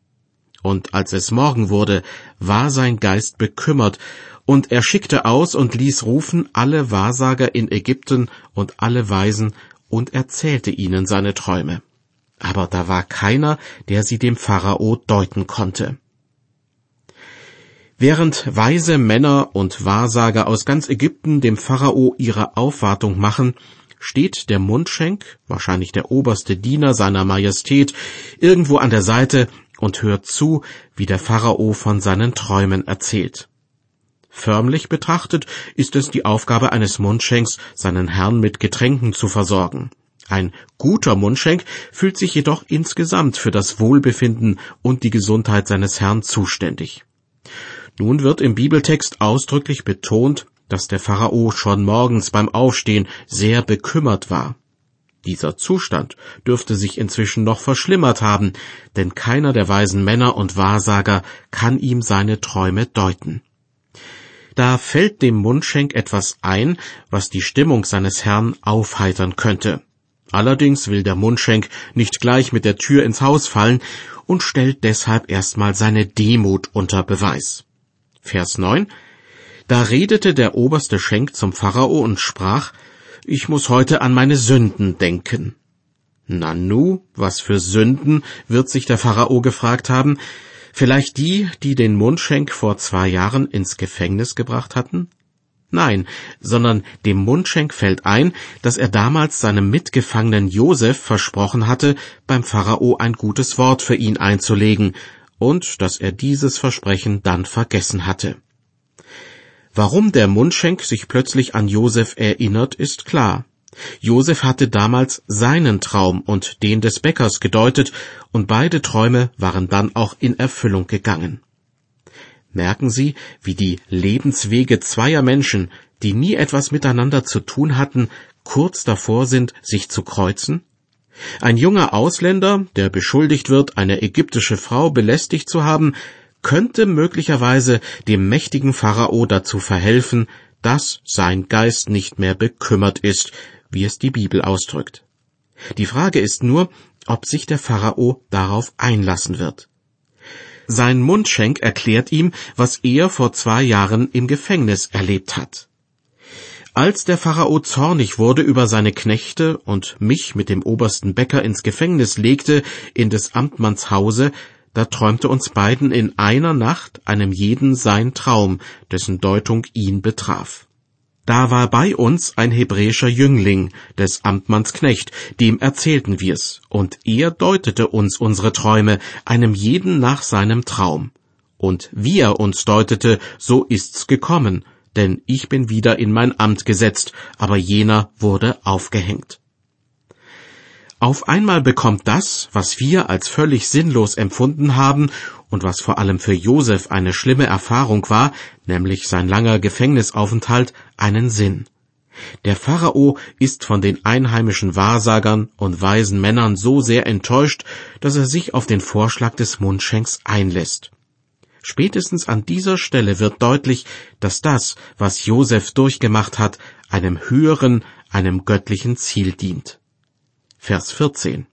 Und 0.63 0.93
als 0.93 1.13
es 1.13 1.31
Morgen 1.31 1.71
wurde, 1.71 2.03
war 2.39 2.71
sein 2.71 2.99
Geist 3.01 3.39
bekümmert, 3.39 3.99
und 4.45 4.73
er 4.73 4.83
schickte 4.83 5.27
aus 5.27 5.55
und 5.55 5.77
ließ 5.77 6.03
rufen 6.03 6.49
alle 6.53 6.91
Wahrsager 6.91 7.55
in 7.55 7.71
Ägypten 7.71 8.29
und 8.53 8.75
alle 8.79 9.09
Weisen 9.09 9.55
und 9.89 10.13
erzählte 10.13 10.73
ihnen 10.73 11.07
seine 11.07 11.35
Träume. 11.35 11.83
Aber 12.41 12.67
da 12.67 12.89
war 12.89 13.05
keiner, 13.05 13.59
der 13.89 14.03
sie 14.03 14.19
dem 14.19 14.35
Pharao 14.35 14.97
deuten 14.97 15.47
konnte. 15.47 15.99
Während 17.99 18.57
weise 18.57 18.97
Männer 18.97 19.51
und 19.53 19.85
Wahrsager 19.85 20.49
aus 20.49 20.65
ganz 20.65 20.89
Ägypten 20.89 21.43
dem 21.43 21.59
Pharao 21.59 22.15
ihre 22.17 22.57
Aufwartung 22.57 23.19
machen, 23.19 23.55
steht 23.99 24.49
der 24.49 24.59
Mundschenk, 24.59 25.39
wahrscheinlich 25.47 25.93
der 25.93 26.11
oberste 26.11 26.57
Diener 26.57 26.95
seiner 26.95 27.27
Majestät, 27.27 27.93
irgendwo 28.39 28.79
an 28.79 28.89
der 28.89 29.03
Seite 29.03 29.49
und 29.79 30.03
hört 30.03 30.25
zu, 30.25 30.63
wie 30.97 31.05
der 31.05 31.19
Pharao 31.19 31.75
von 31.75 32.01
seinen 32.01 32.35
Träumen 32.35 32.87
erzählt. 32.87 33.51
Förmlich 34.31 34.89
betrachtet 34.89 35.45
ist 35.75 35.95
es 35.97 36.11
die 36.11 36.25
Aufgabe 36.25 36.73
eines 36.73 36.99
Mundschenks, 36.99 37.59
seinen 37.75 38.09
Herrn 38.09 38.41
mit 38.41 38.61
Getränken 38.61 39.13
zu 39.13 39.29
versorgen. 39.29 39.91
Ein 40.31 40.53
guter 40.79 41.17
Mundschenk 41.17 41.65
fühlt 41.91 42.17
sich 42.17 42.35
jedoch 42.35 42.65
insgesamt 42.69 43.37
für 43.37 43.51
das 43.51 43.81
Wohlbefinden 43.81 44.61
und 44.81 45.03
die 45.03 45.11
Gesundheit 45.11 45.67
seines 45.67 46.01
Herrn 46.01 46.23
zuständig. 46.23 47.05
Nun 47.99 48.23
wird 48.23 48.41
im 48.41 48.55
Bibeltext 48.55 49.21
ausdrücklich 49.21 49.85
betont, 49.85 50.47
dass 50.69 50.87
der 50.87 51.01
Pharao 51.01 51.51
schon 51.51 51.85
morgens 51.85 52.31
beim 52.31 52.49
Aufstehen 52.49 53.09
sehr 53.27 53.63
bekümmert 53.63 54.31
war. 54.31 54.55
Dieser 55.27 55.57
Zustand 55.57 56.17
dürfte 56.47 56.77
sich 56.77 56.97
inzwischen 56.97 57.45
noch 57.45 57.59
verschlimmert 57.59 58.23
haben, 58.23 58.53
denn 58.97 59.15
keiner 59.15 59.53
der 59.53 59.69
weisen 59.69 60.05
Männer 60.05 60.37
und 60.37 60.57
Wahrsager 60.57 61.23
kann 61.51 61.79
ihm 61.79 62.03
seine 62.03 62.41
Träume 62.41 62.87
deuten. 62.87 63.43
Da 64.55 64.79
fällt 64.79 65.23
dem 65.23 65.35
Mundschenk 65.35 65.95
etwas 65.95 66.37
ein, 66.41 66.79
was 67.11 67.31
die 67.31 67.43
Stimmung 67.43 67.85
seines 67.85 68.25
Herrn 68.25 68.57
aufheitern 68.63 69.37
könnte. 69.37 69.83
Allerdings 70.33 70.89
will 70.89 71.03
der 71.03 71.17
Mundschenk 71.17 71.69
nicht 71.95 72.21
gleich 72.21 72.53
mit 72.53 72.65
der 72.65 72.77
Tür 72.77 73.05
ins 73.05 73.21
Haus 73.21 73.49
fallen 73.49 73.81
und 74.27 74.43
stellt 74.43 74.85
deshalb 74.85 75.31
erstmal 75.31 75.75
seine 75.75 76.07
Demut 76.07 76.71
unter 76.73 77.03
Beweis. 77.03 77.65
Vers 78.21 78.59
9. 78.59 78.87
Da 79.67 79.83
redete 79.83 80.35
der 80.35 80.55
oberste 80.55 80.99
Schenk 80.99 81.35
zum 81.35 81.53
Pharao 81.53 82.01
und 82.01 82.21
sprach, 82.21 82.73
ich 83.25 83.49
muss 83.49 83.69
heute 83.69 84.03
an 84.03 84.13
meine 84.13 84.37
Sünden 84.37 84.99
denken. 84.99 85.55
Nanu, 86.27 87.01
was 87.15 87.41
für 87.41 87.59
Sünden, 87.59 88.23
wird 88.49 88.69
sich 88.69 88.87
der 88.87 88.99
Pharao 88.99 89.41
gefragt 89.41 89.91
haben. 89.91 90.19
Vielleicht 90.73 91.17
die, 91.17 91.49
die 91.63 91.75
den 91.75 91.97
Mundschenk 91.97 92.53
vor 92.53 92.77
zwei 92.79 93.09
Jahren 93.09 93.47
ins 93.47 93.77
Gefängnis 93.77 94.35
gebracht 94.35 94.77
hatten? 94.77 95.09
Nein, 95.71 96.07
sondern 96.41 96.83
dem 97.05 97.19
Mundschenk 97.19 97.73
fällt 97.73 98.05
ein, 98.05 98.33
dass 98.63 98.77
er 98.77 98.89
damals 98.89 99.41
seinem 99.41 99.71
Mitgefangenen 99.71 100.49
Josef 100.49 100.99
versprochen 100.99 101.69
hatte, 101.69 101.95
beim 102.27 102.43
Pharao 102.43 102.97
ein 102.97 103.13
gutes 103.13 103.57
Wort 103.57 103.81
für 103.83 103.95
ihn 103.95 104.17
einzulegen, 104.17 104.95
und 105.39 105.81
dass 105.81 105.97
er 105.99 106.13
dieses 106.13 106.59
Versprechen 106.59 107.23
dann 107.23 107.47
vergessen 107.47 108.07
hatte. 108.07 108.37
Warum 109.73 110.11
der 110.13 110.27
Mundschenk 110.27 110.83
sich 110.83 111.07
plötzlich 111.07 111.55
an 111.55 111.69
Josef 111.69 112.15
erinnert, 112.17 112.75
ist 112.75 113.05
klar. 113.05 113.45
Josef 114.01 114.43
hatte 114.43 114.69
damals 114.69 115.23
seinen 115.29 115.81
Traum 115.81 116.23
und 116.23 116.63
den 116.65 116.81
des 116.81 116.99
Bäckers 116.99 117.39
gedeutet, 117.39 117.93
und 118.33 118.49
beide 118.49 118.83
Träume 118.83 119.31
waren 119.39 119.69
dann 119.69 119.95
auch 119.95 120.17
in 120.19 120.39
Erfüllung 120.39 120.89
gegangen. 120.89 121.41
Merken 122.53 122.91
Sie, 122.91 123.15
wie 123.43 123.55
die 123.55 123.79
Lebenswege 123.89 124.81
zweier 124.81 125.23
Menschen, 125.23 125.71
die 126.03 126.15
nie 126.15 126.35
etwas 126.35 126.71
miteinander 126.71 127.25
zu 127.25 127.41
tun 127.41 127.77
hatten, 127.77 128.09
kurz 128.43 128.85
davor 128.85 129.27
sind, 129.27 129.53
sich 129.63 129.89
zu 129.89 130.03
kreuzen? 130.03 130.63
Ein 131.41 131.57
junger 131.57 131.93
Ausländer, 131.93 132.67
der 132.77 132.89
beschuldigt 132.89 133.51
wird, 133.51 133.77
eine 133.77 134.03
ägyptische 134.03 134.57
Frau 134.57 134.91
belästigt 134.91 135.49
zu 135.49 135.65
haben, 135.65 135.95
könnte 136.43 136.87
möglicherweise 136.87 137.81
dem 138.09 138.29
mächtigen 138.29 138.73
Pharao 138.73 139.27
dazu 139.27 139.59
verhelfen, 139.59 140.27
dass 140.63 141.01
sein 141.05 141.49
Geist 141.49 141.89
nicht 141.89 142.19
mehr 142.19 142.35
bekümmert 142.35 142.99
ist, 143.01 143.33
wie 143.71 143.85
es 143.85 143.99
die 143.99 144.11
Bibel 144.11 144.43
ausdrückt. 144.43 145.05
Die 145.79 145.87
Frage 145.87 146.21
ist 146.21 146.43
nur, 146.43 146.71
ob 147.07 147.27
sich 147.27 147.47
der 147.47 147.59
Pharao 147.59 148.25
darauf 148.31 148.73
einlassen 148.77 149.39
wird. 149.39 149.70
Sein 150.73 151.03
Mundschenk 151.03 151.59
erklärt 151.59 152.13
ihm, 152.13 152.31
was 152.55 152.79
er 152.85 153.09
vor 153.09 153.33
zwei 153.33 153.61
Jahren 153.61 154.09
im 154.13 154.29
Gefängnis 154.29 154.87
erlebt 154.93 155.37
hat. 155.37 155.67
Als 156.75 157.05
der 157.05 157.19
Pharao 157.19 157.59
zornig 157.59 158.21
wurde 158.21 158.43
über 158.43 158.69
seine 158.69 158.93
Knechte 158.93 159.59
und 159.59 159.97
mich 159.99 160.37
mit 160.37 160.49
dem 160.49 160.63
obersten 160.63 161.15
Bäcker 161.15 161.43
ins 161.43 161.65
Gefängnis 161.65 162.19
legte, 162.19 162.63
in 162.95 163.11
des 163.11 163.35
Amtmanns 163.35 163.91
Hause, 163.91 164.31
da 164.73 164.85
träumte 164.85 165.29
uns 165.29 165.49
beiden 165.49 165.91
in 165.91 166.17
einer 166.21 166.55
Nacht 166.55 167.01
einem 167.05 167.33
jeden 167.33 167.75
sein 167.75 168.15
Traum, 168.15 168.61
dessen 168.93 169.19
Deutung 169.19 169.67
ihn 169.75 170.03
betraf. 170.03 170.69
Da 171.27 171.51
war 171.51 171.69
bei 171.69 171.95
uns 171.95 172.37
ein 172.37 172.51
hebräischer 172.51 173.09
Jüngling, 173.09 173.73
des 173.99 174.25
Amtmanns 174.25 174.73
Knecht, 174.73 175.13
dem 175.39 175.59
erzählten 175.61 176.21
wir's, 176.21 176.61
und 176.69 176.99
er 177.05 177.31
deutete 177.31 177.89
uns 177.89 178.19
unsere 178.19 178.53
Träume, 178.53 178.99
einem 179.25 179.55
jeden 179.55 180.01
nach 180.01 180.23
seinem 180.23 180.65
Traum. 180.65 181.13
Und 181.57 181.91
wie 181.93 182.21
er 182.21 182.41
uns 182.41 182.65
deutete, 182.65 183.19
so 183.39 183.65
ist's 183.65 184.07
gekommen, 184.07 184.65
denn 184.97 185.23
ich 185.27 185.49
bin 185.49 185.69
wieder 185.69 185.99
in 185.99 186.11
mein 186.11 186.39
Amt 186.41 186.65
gesetzt, 186.65 187.13
aber 187.39 187.57
jener 187.57 188.11
wurde 188.19 188.59
aufgehängt. 188.65 189.41
Auf 190.99 191.29
einmal 191.29 191.63
bekommt 191.63 192.07
das, 192.09 192.49
was 192.53 192.79
wir 192.79 193.09
als 193.09 193.29
völlig 193.29 193.69
sinnlos 193.69 194.17
empfunden 194.17 194.77
haben 194.77 195.11
und 195.51 195.63
was 195.63 195.81
vor 195.81 195.99
allem 195.99 196.19
für 196.19 196.33
Josef 196.33 196.91
eine 196.91 197.13
schlimme 197.13 197.47
Erfahrung 197.47 198.09
war, 198.09 198.33
nämlich 198.67 199.09
sein 199.09 199.29
langer 199.29 199.59
Gefängnisaufenthalt, 199.59 200.73
einen 200.97 201.29
Sinn. 201.29 201.67
Der 202.45 202.57
Pharao 202.57 203.19
ist 203.39 203.65
von 203.65 203.81
den 203.81 204.05
einheimischen 204.05 204.77
Wahrsagern 204.77 205.51
und 205.57 205.81
weisen 205.81 206.21
Männern 206.21 206.57
so 206.57 206.81
sehr 206.81 207.07
enttäuscht, 207.07 207.65
dass 208.01 208.17
er 208.17 208.27
sich 208.27 208.55
auf 208.55 208.67
den 208.67 208.81
Vorschlag 208.81 209.35
des 209.35 209.61
Mundschenks 209.61 210.21
einlässt. 210.25 210.91
Spätestens 211.63 212.29
an 212.29 212.47
dieser 212.47 212.79
Stelle 212.79 213.19
wird 213.19 213.43
deutlich, 213.43 213.85
dass 214.19 214.41
das, 214.41 214.77
was 214.97 215.27
Josef 215.27 215.73
durchgemacht 215.73 216.39
hat, 216.39 216.59
einem 216.89 217.19
höheren, 217.29 217.85
einem 218.09 218.45
göttlichen 218.45 218.97
Ziel 218.97 219.33
dient. 219.33 219.79
Vers 220.59 220.91
14 220.93 221.47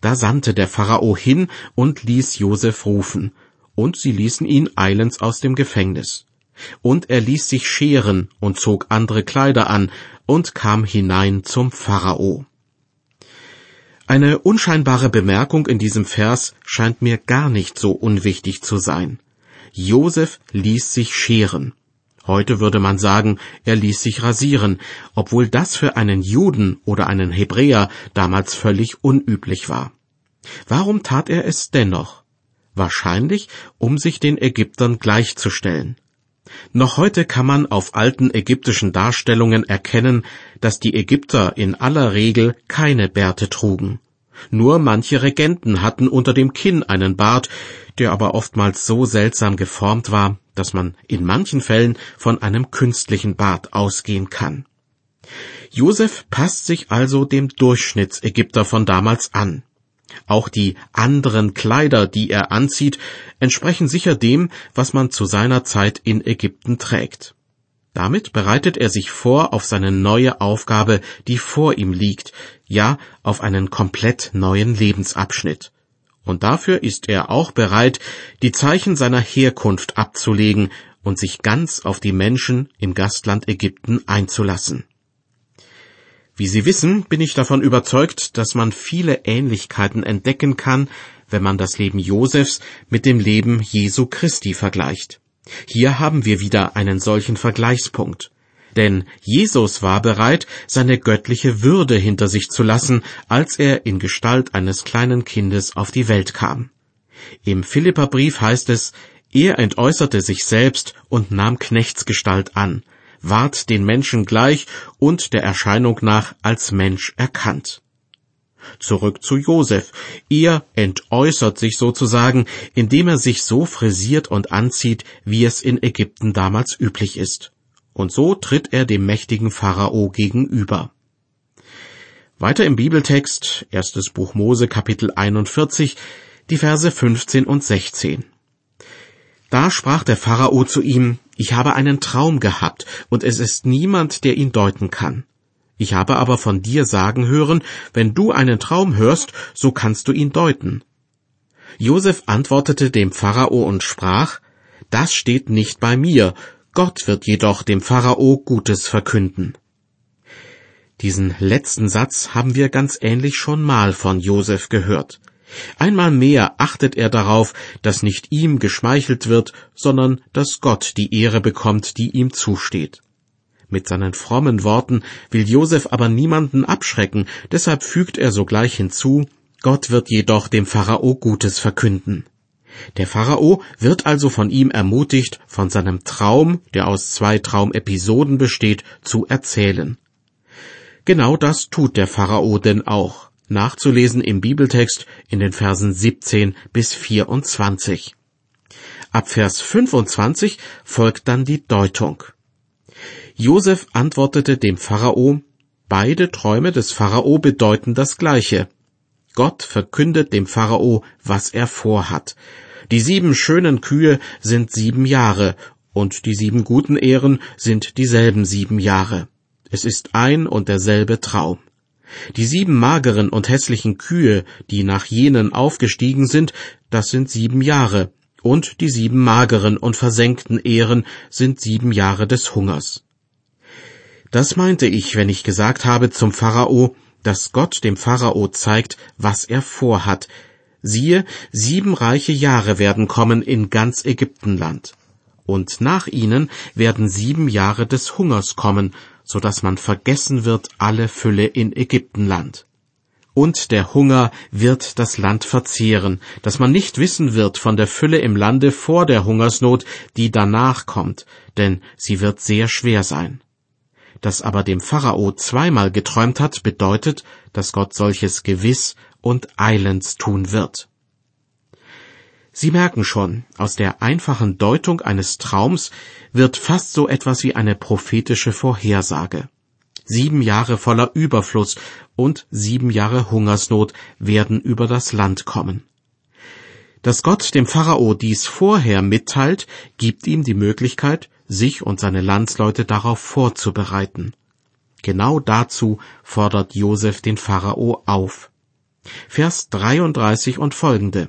da 0.00 0.14
sandte 0.14 0.54
der 0.54 0.68
Pharao 0.68 1.16
hin 1.16 1.48
und 1.74 2.02
ließ 2.02 2.38
Josef 2.38 2.86
rufen, 2.86 3.32
und 3.74 3.96
sie 3.96 4.12
ließen 4.12 4.46
ihn 4.46 4.70
eilends 4.76 5.20
aus 5.20 5.40
dem 5.40 5.54
Gefängnis. 5.54 6.26
Und 6.82 7.08
er 7.08 7.20
ließ 7.20 7.48
sich 7.48 7.66
scheren 7.68 8.28
und 8.38 8.60
zog 8.60 8.86
andere 8.90 9.22
Kleider 9.22 9.70
an 9.70 9.90
und 10.26 10.54
kam 10.54 10.84
hinein 10.84 11.42
zum 11.44 11.70
Pharao. 11.70 12.44
Eine 14.06 14.40
unscheinbare 14.40 15.08
Bemerkung 15.08 15.66
in 15.66 15.78
diesem 15.78 16.04
Vers 16.04 16.54
scheint 16.66 17.00
mir 17.00 17.16
gar 17.16 17.48
nicht 17.48 17.78
so 17.78 17.92
unwichtig 17.92 18.60
zu 18.60 18.78
sein. 18.78 19.20
Josef 19.72 20.40
ließ 20.52 20.92
sich 20.92 21.14
scheren. 21.14 21.74
Heute 22.30 22.60
würde 22.60 22.78
man 22.78 22.96
sagen, 22.96 23.40
er 23.64 23.74
ließ 23.74 24.02
sich 24.02 24.22
rasieren, 24.22 24.78
obwohl 25.16 25.48
das 25.48 25.74
für 25.74 25.96
einen 25.96 26.22
Juden 26.22 26.78
oder 26.84 27.08
einen 27.08 27.32
Hebräer 27.32 27.88
damals 28.14 28.54
völlig 28.54 29.02
unüblich 29.02 29.68
war. 29.68 29.90
Warum 30.68 31.02
tat 31.02 31.28
er 31.28 31.44
es 31.44 31.72
dennoch? 31.72 32.22
Wahrscheinlich, 32.76 33.48
um 33.78 33.98
sich 33.98 34.20
den 34.20 34.40
Ägyptern 34.40 35.00
gleichzustellen. 35.00 35.96
Noch 36.72 36.98
heute 36.98 37.24
kann 37.24 37.46
man 37.46 37.66
auf 37.66 37.96
alten 37.96 38.32
ägyptischen 38.32 38.92
Darstellungen 38.92 39.64
erkennen, 39.64 40.24
dass 40.60 40.78
die 40.78 40.94
Ägypter 40.94 41.56
in 41.56 41.74
aller 41.74 42.14
Regel 42.14 42.54
keine 42.68 43.08
Bärte 43.08 43.50
trugen. 43.50 43.98
Nur 44.50 44.78
manche 44.78 45.22
Regenten 45.22 45.82
hatten 45.82 46.08
unter 46.08 46.32
dem 46.32 46.52
Kinn 46.52 46.82
einen 46.82 47.16
Bart, 47.16 47.48
der 47.98 48.12
aber 48.12 48.34
oftmals 48.34 48.86
so 48.86 49.04
seltsam 49.04 49.56
geformt 49.56 50.10
war, 50.10 50.38
dass 50.54 50.72
man 50.72 50.94
in 51.06 51.24
manchen 51.24 51.60
Fällen 51.60 51.96
von 52.16 52.42
einem 52.42 52.70
künstlichen 52.70 53.36
Bart 53.36 53.72
ausgehen 53.72 54.30
kann. 54.30 54.66
Josef 55.70 56.24
passt 56.30 56.66
sich 56.66 56.90
also 56.90 57.24
dem 57.24 57.48
Durchschnittsägypter 57.48 58.64
von 58.64 58.86
damals 58.86 59.34
an. 59.34 59.62
Auch 60.26 60.48
die 60.48 60.74
anderen 60.92 61.54
Kleider, 61.54 62.08
die 62.08 62.30
er 62.30 62.50
anzieht, 62.50 62.98
entsprechen 63.38 63.86
sicher 63.88 64.16
dem, 64.16 64.50
was 64.74 64.92
man 64.92 65.10
zu 65.10 65.24
seiner 65.24 65.62
Zeit 65.62 66.00
in 66.02 66.26
Ägypten 66.26 66.78
trägt. 66.78 67.34
Damit 67.92 68.32
bereitet 68.32 68.76
er 68.76 68.88
sich 68.88 69.10
vor 69.10 69.52
auf 69.52 69.64
seine 69.64 69.90
neue 69.90 70.40
Aufgabe, 70.40 71.00
die 71.26 71.38
vor 71.38 71.76
ihm 71.76 71.92
liegt, 71.92 72.32
ja 72.66 72.98
auf 73.22 73.40
einen 73.40 73.70
komplett 73.70 74.30
neuen 74.32 74.76
Lebensabschnitt 74.76 75.72
und 76.24 76.42
dafür 76.42 76.82
ist 76.82 77.08
er 77.08 77.30
auch 77.30 77.50
bereit, 77.50 77.98
die 78.42 78.52
Zeichen 78.52 78.96
seiner 78.96 79.20
Herkunft 79.20 79.96
abzulegen 79.98 80.70
und 81.02 81.18
sich 81.18 81.42
ganz 81.42 81.80
auf 81.80 82.00
die 82.00 82.12
Menschen 82.12 82.68
im 82.78 82.94
Gastland 82.94 83.48
Ägypten 83.48 84.02
einzulassen. 84.06 84.84
Wie 86.36 86.46
Sie 86.46 86.64
wissen, 86.64 87.04
bin 87.04 87.20
ich 87.20 87.34
davon 87.34 87.60
überzeugt, 87.60 88.38
dass 88.38 88.54
man 88.54 88.72
viele 88.72 89.22
Ähnlichkeiten 89.24 90.02
entdecken 90.02 90.56
kann, 90.56 90.88
wenn 91.28 91.42
man 91.42 91.58
das 91.58 91.78
Leben 91.78 91.98
Josefs 91.98 92.60
mit 92.88 93.04
dem 93.04 93.18
Leben 93.18 93.60
Jesu 93.60 94.06
Christi 94.06 94.54
vergleicht. 94.54 95.20
Hier 95.66 95.98
haben 95.98 96.24
wir 96.24 96.40
wieder 96.40 96.76
einen 96.76 97.00
solchen 97.00 97.36
Vergleichspunkt. 97.36 98.30
Denn 98.76 99.04
Jesus 99.22 99.82
war 99.82 100.00
bereit, 100.00 100.46
seine 100.66 100.98
göttliche 100.98 101.62
Würde 101.62 101.96
hinter 101.96 102.28
sich 102.28 102.48
zu 102.48 102.62
lassen, 102.62 103.02
als 103.28 103.58
er 103.58 103.84
in 103.84 103.98
Gestalt 103.98 104.54
eines 104.54 104.84
kleinen 104.84 105.24
Kindes 105.24 105.76
auf 105.76 105.90
die 105.90 106.08
Welt 106.08 106.34
kam. 106.34 106.70
Im 107.44 107.64
Philipperbrief 107.64 108.40
heißt 108.40 108.70
es, 108.70 108.92
er 109.32 109.58
entäußerte 109.58 110.20
sich 110.20 110.44
selbst 110.44 110.94
und 111.08 111.30
nahm 111.30 111.58
Knechtsgestalt 111.58 112.56
an, 112.56 112.82
ward 113.20 113.70
den 113.70 113.84
Menschen 113.84 114.24
gleich 114.24 114.66
und 114.98 115.32
der 115.32 115.42
Erscheinung 115.42 115.98
nach 116.02 116.34
als 116.42 116.72
Mensch 116.72 117.12
erkannt. 117.16 117.82
Zurück 118.78 119.22
zu 119.22 119.36
Josef. 119.36 119.92
Er 120.28 120.64
entäußert 120.74 121.58
sich 121.58 121.76
sozusagen, 121.76 122.46
indem 122.74 123.08
er 123.08 123.18
sich 123.18 123.42
so 123.42 123.64
frisiert 123.64 124.28
und 124.28 124.52
anzieht, 124.52 125.04
wie 125.24 125.44
es 125.44 125.60
in 125.60 125.82
Ägypten 125.82 126.32
damals 126.32 126.78
üblich 126.78 127.16
ist 127.16 127.52
und 127.92 128.12
so 128.12 128.34
tritt 128.34 128.72
er 128.72 128.84
dem 128.84 129.06
mächtigen 129.06 129.50
Pharao 129.50 130.10
gegenüber. 130.10 130.92
Weiter 132.38 132.64
im 132.64 132.76
Bibeltext, 132.76 133.66
erstes 133.70 134.10
Buch 134.10 134.34
Mose, 134.34 134.68
Kapitel 134.68 135.12
41, 135.14 135.96
die 136.48 136.56
Verse 136.56 136.90
15 136.90 137.44
und 137.44 137.62
16. 137.62 138.24
Da 139.50 139.70
sprach 139.70 140.04
der 140.04 140.16
Pharao 140.16 140.64
zu 140.64 140.80
ihm, 140.80 141.18
ich 141.36 141.52
habe 141.52 141.74
einen 141.74 142.00
Traum 142.00 142.40
gehabt, 142.40 142.86
und 143.08 143.24
es 143.24 143.40
ist 143.40 143.66
niemand, 143.66 144.24
der 144.24 144.36
ihn 144.36 144.52
deuten 144.52 144.90
kann. 144.90 145.24
Ich 145.80 145.94
habe 145.94 146.16
aber 146.16 146.36
von 146.36 146.60
dir 146.60 146.84
sagen 146.84 147.26
hören, 147.26 147.62
wenn 147.94 148.12
du 148.12 148.32
einen 148.32 148.58
Traum 148.58 148.96
hörst, 148.96 149.32
so 149.54 149.72
kannst 149.72 150.08
du 150.08 150.12
ihn 150.12 150.30
deuten. 150.30 150.84
Josef 151.78 152.24
antwortete 152.26 152.90
dem 152.90 153.12
Pharao 153.12 153.62
und 153.62 153.82
sprach, 153.82 154.40
das 154.90 155.14
steht 155.14 155.48
nicht 155.48 155.80
bei 155.80 155.96
mir, 155.96 156.34
Gott 156.74 157.06
wird 157.06 157.26
jedoch 157.26 157.62
dem 157.62 157.80
Pharao 157.80 158.36
Gutes 158.36 158.88
verkünden. 158.88 159.54
Diesen 161.00 161.34
letzten 161.38 161.88
Satz 161.88 162.34
haben 162.34 162.54
wir 162.54 162.68
ganz 162.68 162.98
ähnlich 163.00 163.36
schon 163.36 163.62
mal 163.62 163.94
von 163.94 164.20
Josef 164.20 164.68
gehört. 164.68 165.18
Einmal 165.78 166.10
mehr 166.10 166.56
achtet 166.58 166.94
er 166.94 167.08
darauf, 167.08 167.54
dass 167.80 168.02
nicht 168.02 168.26
ihm 168.28 168.58
geschmeichelt 168.58 169.28
wird, 169.28 169.54
sondern 169.74 170.20
dass 170.34 170.60
Gott 170.60 170.92
die 170.98 171.14
Ehre 171.18 171.40
bekommt, 171.40 171.96
die 171.96 172.10
ihm 172.10 172.34
zusteht. 172.34 173.00
Mit 173.70 173.86
seinen 173.86 174.14
frommen 174.14 174.64
Worten 174.64 175.02
will 175.30 175.48
Josef 175.48 175.88
aber 175.90 176.08
niemanden 176.08 176.64
abschrecken, 176.64 177.26
deshalb 177.52 177.82
fügt 177.84 178.18
er 178.18 178.32
sogleich 178.32 178.74
hinzu, 178.74 179.26
Gott 179.62 179.90
wird 179.90 180.10
jedoch 180.10 180.48
dem 180.48 180.66
Pharao 180.66 181.14
Gutes 181.14 181.58
verkünden. 181.58 182.24
Der 182.96 183.06
Pharao 183.06 183.62
wird 183.78 184.06
also 184.06 184.28
von 184.28 184.50
ihm 184.50 184.70
ermutigt, 184.70 185.40
von 185.46 185.70
seinem 185.70 186.02
Traum, 186.04 186.60
der 186.74 186.88
aus 186.88 187.10
zwei 187.10 187.38
Traumepisoden 187.38 188.38
besteht, 188.38 188.84
zu 189.02 189.26
erzählen. 189.26 189.98
Genau 191.04 191.36
das 191.36 191.68
tut 191.70 191.96
der 191.96 192.06
Pharao 192.06 192.58
denn 192.58 192.86
auch, 192.86 193.30
nachzulesen 193.48 194.20
im 194.20 194.40
Bibeltext 194.40 195.06
in 195.28 195.40
den 195.40 195.52
Versen 195.52 195.92
17 195.92 196.56
bis 196.72 196.94
24. 196.94 198.14
Ab 199.12 199.28
Vers 199.28 199.60
25 199.60 200.58
folgt 200.84 201.28
dann 201.28 201.44
die 201.44 201.66
Deutung. 201.66 202.22
Josef 203.40 203.86
antwortete 203.94 204.58
dem 204.58 204.76
Pharao, 204.76 205.40
beide 205.88 206.30
Träume 206.30 206.72
des 206.72 206.92
Pharao 206.92 207.38
bedeuten 207.38 207.94
das 207.94 208.18
Gleiche. 208.18 208.68
Gott 209.32 209.62
verkündet 209.62 210.34
dem 210.34 210.46
Pharao, 210.46 211.02
was 211.24 211.48
er 211.48 211.66
vorhat. 211.66 212.36
Die 212.90 213.00
sieben 213.00 213.34
schönen 213.34 213.80
Kühe 213.80 214.20
sind 214.42 214.70
sieben 214.70 215.06
Jahre, 215.06 215.56
und 215.94 216.26
die 216.26 216.34
sieben 216.34 216.64
guten 216.64 216.98
Ehren 216.98 217.40
sind 217.56 217.96
dieselben 217.96 218.44
sieben 218.44 218.78
Jahre. 218.78 219.26
Es 219.70 219.86
ist 219.86 220.10
ein 220.14 220.46
und 220.46 220.68
derselbe 220.68 221.18
Traum. 221.18 221.60
Die 222.36 222.44
sieben 222.44 222.74
mageren 222.74 223.30
und 223.30 223.48
hässlichen 223.48 223.96
Kühe, 223.96 224.44
die 224.70 224.84
nach 224.84 225.06
jenen 225.06 225.54
aufgestiegen 225.54 226.26
sind, 226.26 226.52
das 226.90 227.08
sind 227.08 227.30
sieben 227.30 227.62
Jahre, 227.62 228.12
und 228.42 228.82
die 228.82 228.90
sieben 228.90 229.20
mageren 229.20 229.78
und 229.78 229.96
versenkten 229.96 230.58
Ehren 230.58 231.06
sind 231.30 231.58
sieben 231.58 231.90
Jahre 231.90 232.26
des 232.26 232.54
Hungers. 232.54 233.06
Das 234.30 234.54
meinte 234.54 234.86
ich, 234.86 235.16
wenn 235.16 235.28
ich 235.28 235.42
gesagt 235.42 235.84
habe 235.84 236.10
zum 236.10 236.32
Pharao, 236.32 236.94
dass 237.24 237.50
Gott 237.50 237.82
dem 237.82 237.96
Pharao 237.96 238.46
zeigt, 238.46 238.96
was 239.18 239.44
er 239.44 239.60
vorhat. 239.60 240.28
Siehe, 240.82 241.24
sieben 241.50 241.94
reiche 241.94 242.32
Jahre 242.32 242.78
werden 242.78 243.08
kommen 243.08 243.42
in 243.42 243.70
ganz 243.70 244.04
Ägyptenland. 244.04 244.92
Und 245.46 245.80
nach 245.80 246.06
ihnen 246.06 246.48
werden 246.76 247.08
sieben 247.08 247.48
Jahre 247.48 247.88
des 247.88 248.18
Hungers 248.18 248.54
kommen, 248.54 248.94
so 249.24 249.40
dass 249.40 249.64
man 249.64 249.76
vergessen 249.76 250.44
wird 250.44 250.68
alle 250.78 251.08
Fülle 251.08 251.46
in 251.46 251.76
Ägyptenland. 251.76 252.66
Und 253.34 253.72
der 253.72 253.94
Hunger 253.94 254.30
wird 254.52 255.00
das 255.00 255.18
Land 255.18 255.44
verzehren, 255.44 256.20
dass 256.42 256.60
man 256.60 256.70
nicht 256.70 256.98
wissen 256.98 257.34
wird 257.34 257.58
von 257.58 257.76
der 257.76 257.88
Fülle 257.88 258.18
im 258.18 258.36
Lande 258.36 258.70
vor 258.70 259.06
der 259.06 259.24
Hungersnot, 259.24 259.84
die 260.16 260.30
danach 260.30 260.86
kommt, 260.86 261.26
denn 261.56 261.82
sie 261.96 262.20
wird 262.20 262.40
sehr 262.40 262.68
schwer 262.68 263.02
sein 263.02 263.40
das 264.20 264.42
aber 264.42 264.62
dem 264.62 264.80
Pharao 264.80 265.32
zweimal 265.32 265.90
geträumt 265.90 266.40
hat, 266.40 266.62
bedeutet, 266.62 267.24
dass 267.52 267.72
Gott 267.72 267.94
solches 267.94 268.42
gewiss 268.42 268.96
und 269.20 269.48
eilends 269.56 270.16
tun 270.16 270.52
wird. 270.52 270.88
Sie 272.52 272.70
merken 272.70 273.04
schon, 273.04 273.44
aus 273.56 273.76
der 273.76 274.02
einfachen 274.02 274.58
Deutung 274.58 275.00
eines 275.00 275.38
Traums 275.38 275.90
wird 276.32 276.56
fast 276.56 276.92
so 276.92 277.08
etwas 277.08 277.44
wie 277.44 277.54
eine 277.54 277.74
prophetische 277.74 278.52
Vorhersage. 278.52 279.48
Sieben 280.04 280.42
Jahre 280.42 280.76
voller 280.76 281.12
Überfluss 281.14 281.76
und 282.16 282.46
sieben 282.50 282.90
Jahre 282.90 283.30
Hungersnot 283.30 283.92
werden 284.18 284.60
über 284.60 284.88
das 284.88 285.12
Land 285.12 285.44
kommen. 285.44 285.84
Dass 287.02 287.22
Gott 287.22 287.54
dem 287.54 287.66
Pharao 287.66 288.14
dies 288.14 288.46
vorher 288.46 289.00
mitteilt, 289.00 289.66
gibt 289.96 290.26
ihm 290.26 290.42
die 290.42 290.54
Möglichkeit, 290.54 291.30
sich 291.50 291.82
und 291.82 292.00
seine 292.00 292.20
Landsleute 292.20 292.84
darauf 292.84 293.18
vorzubereiten. 293.18 294.32
Genau 295.02 295.40
dazu 295.40 295.98
fordert 296.22 296.74
Josef 296.74 297.20
den 297.20 297.36
Pharao 297.36 298.02
auf. 298.06 298.50
Vers 299.28 299.68
33 299.70 300.58
und 300.58 300.74
folgende. 300.74 301.28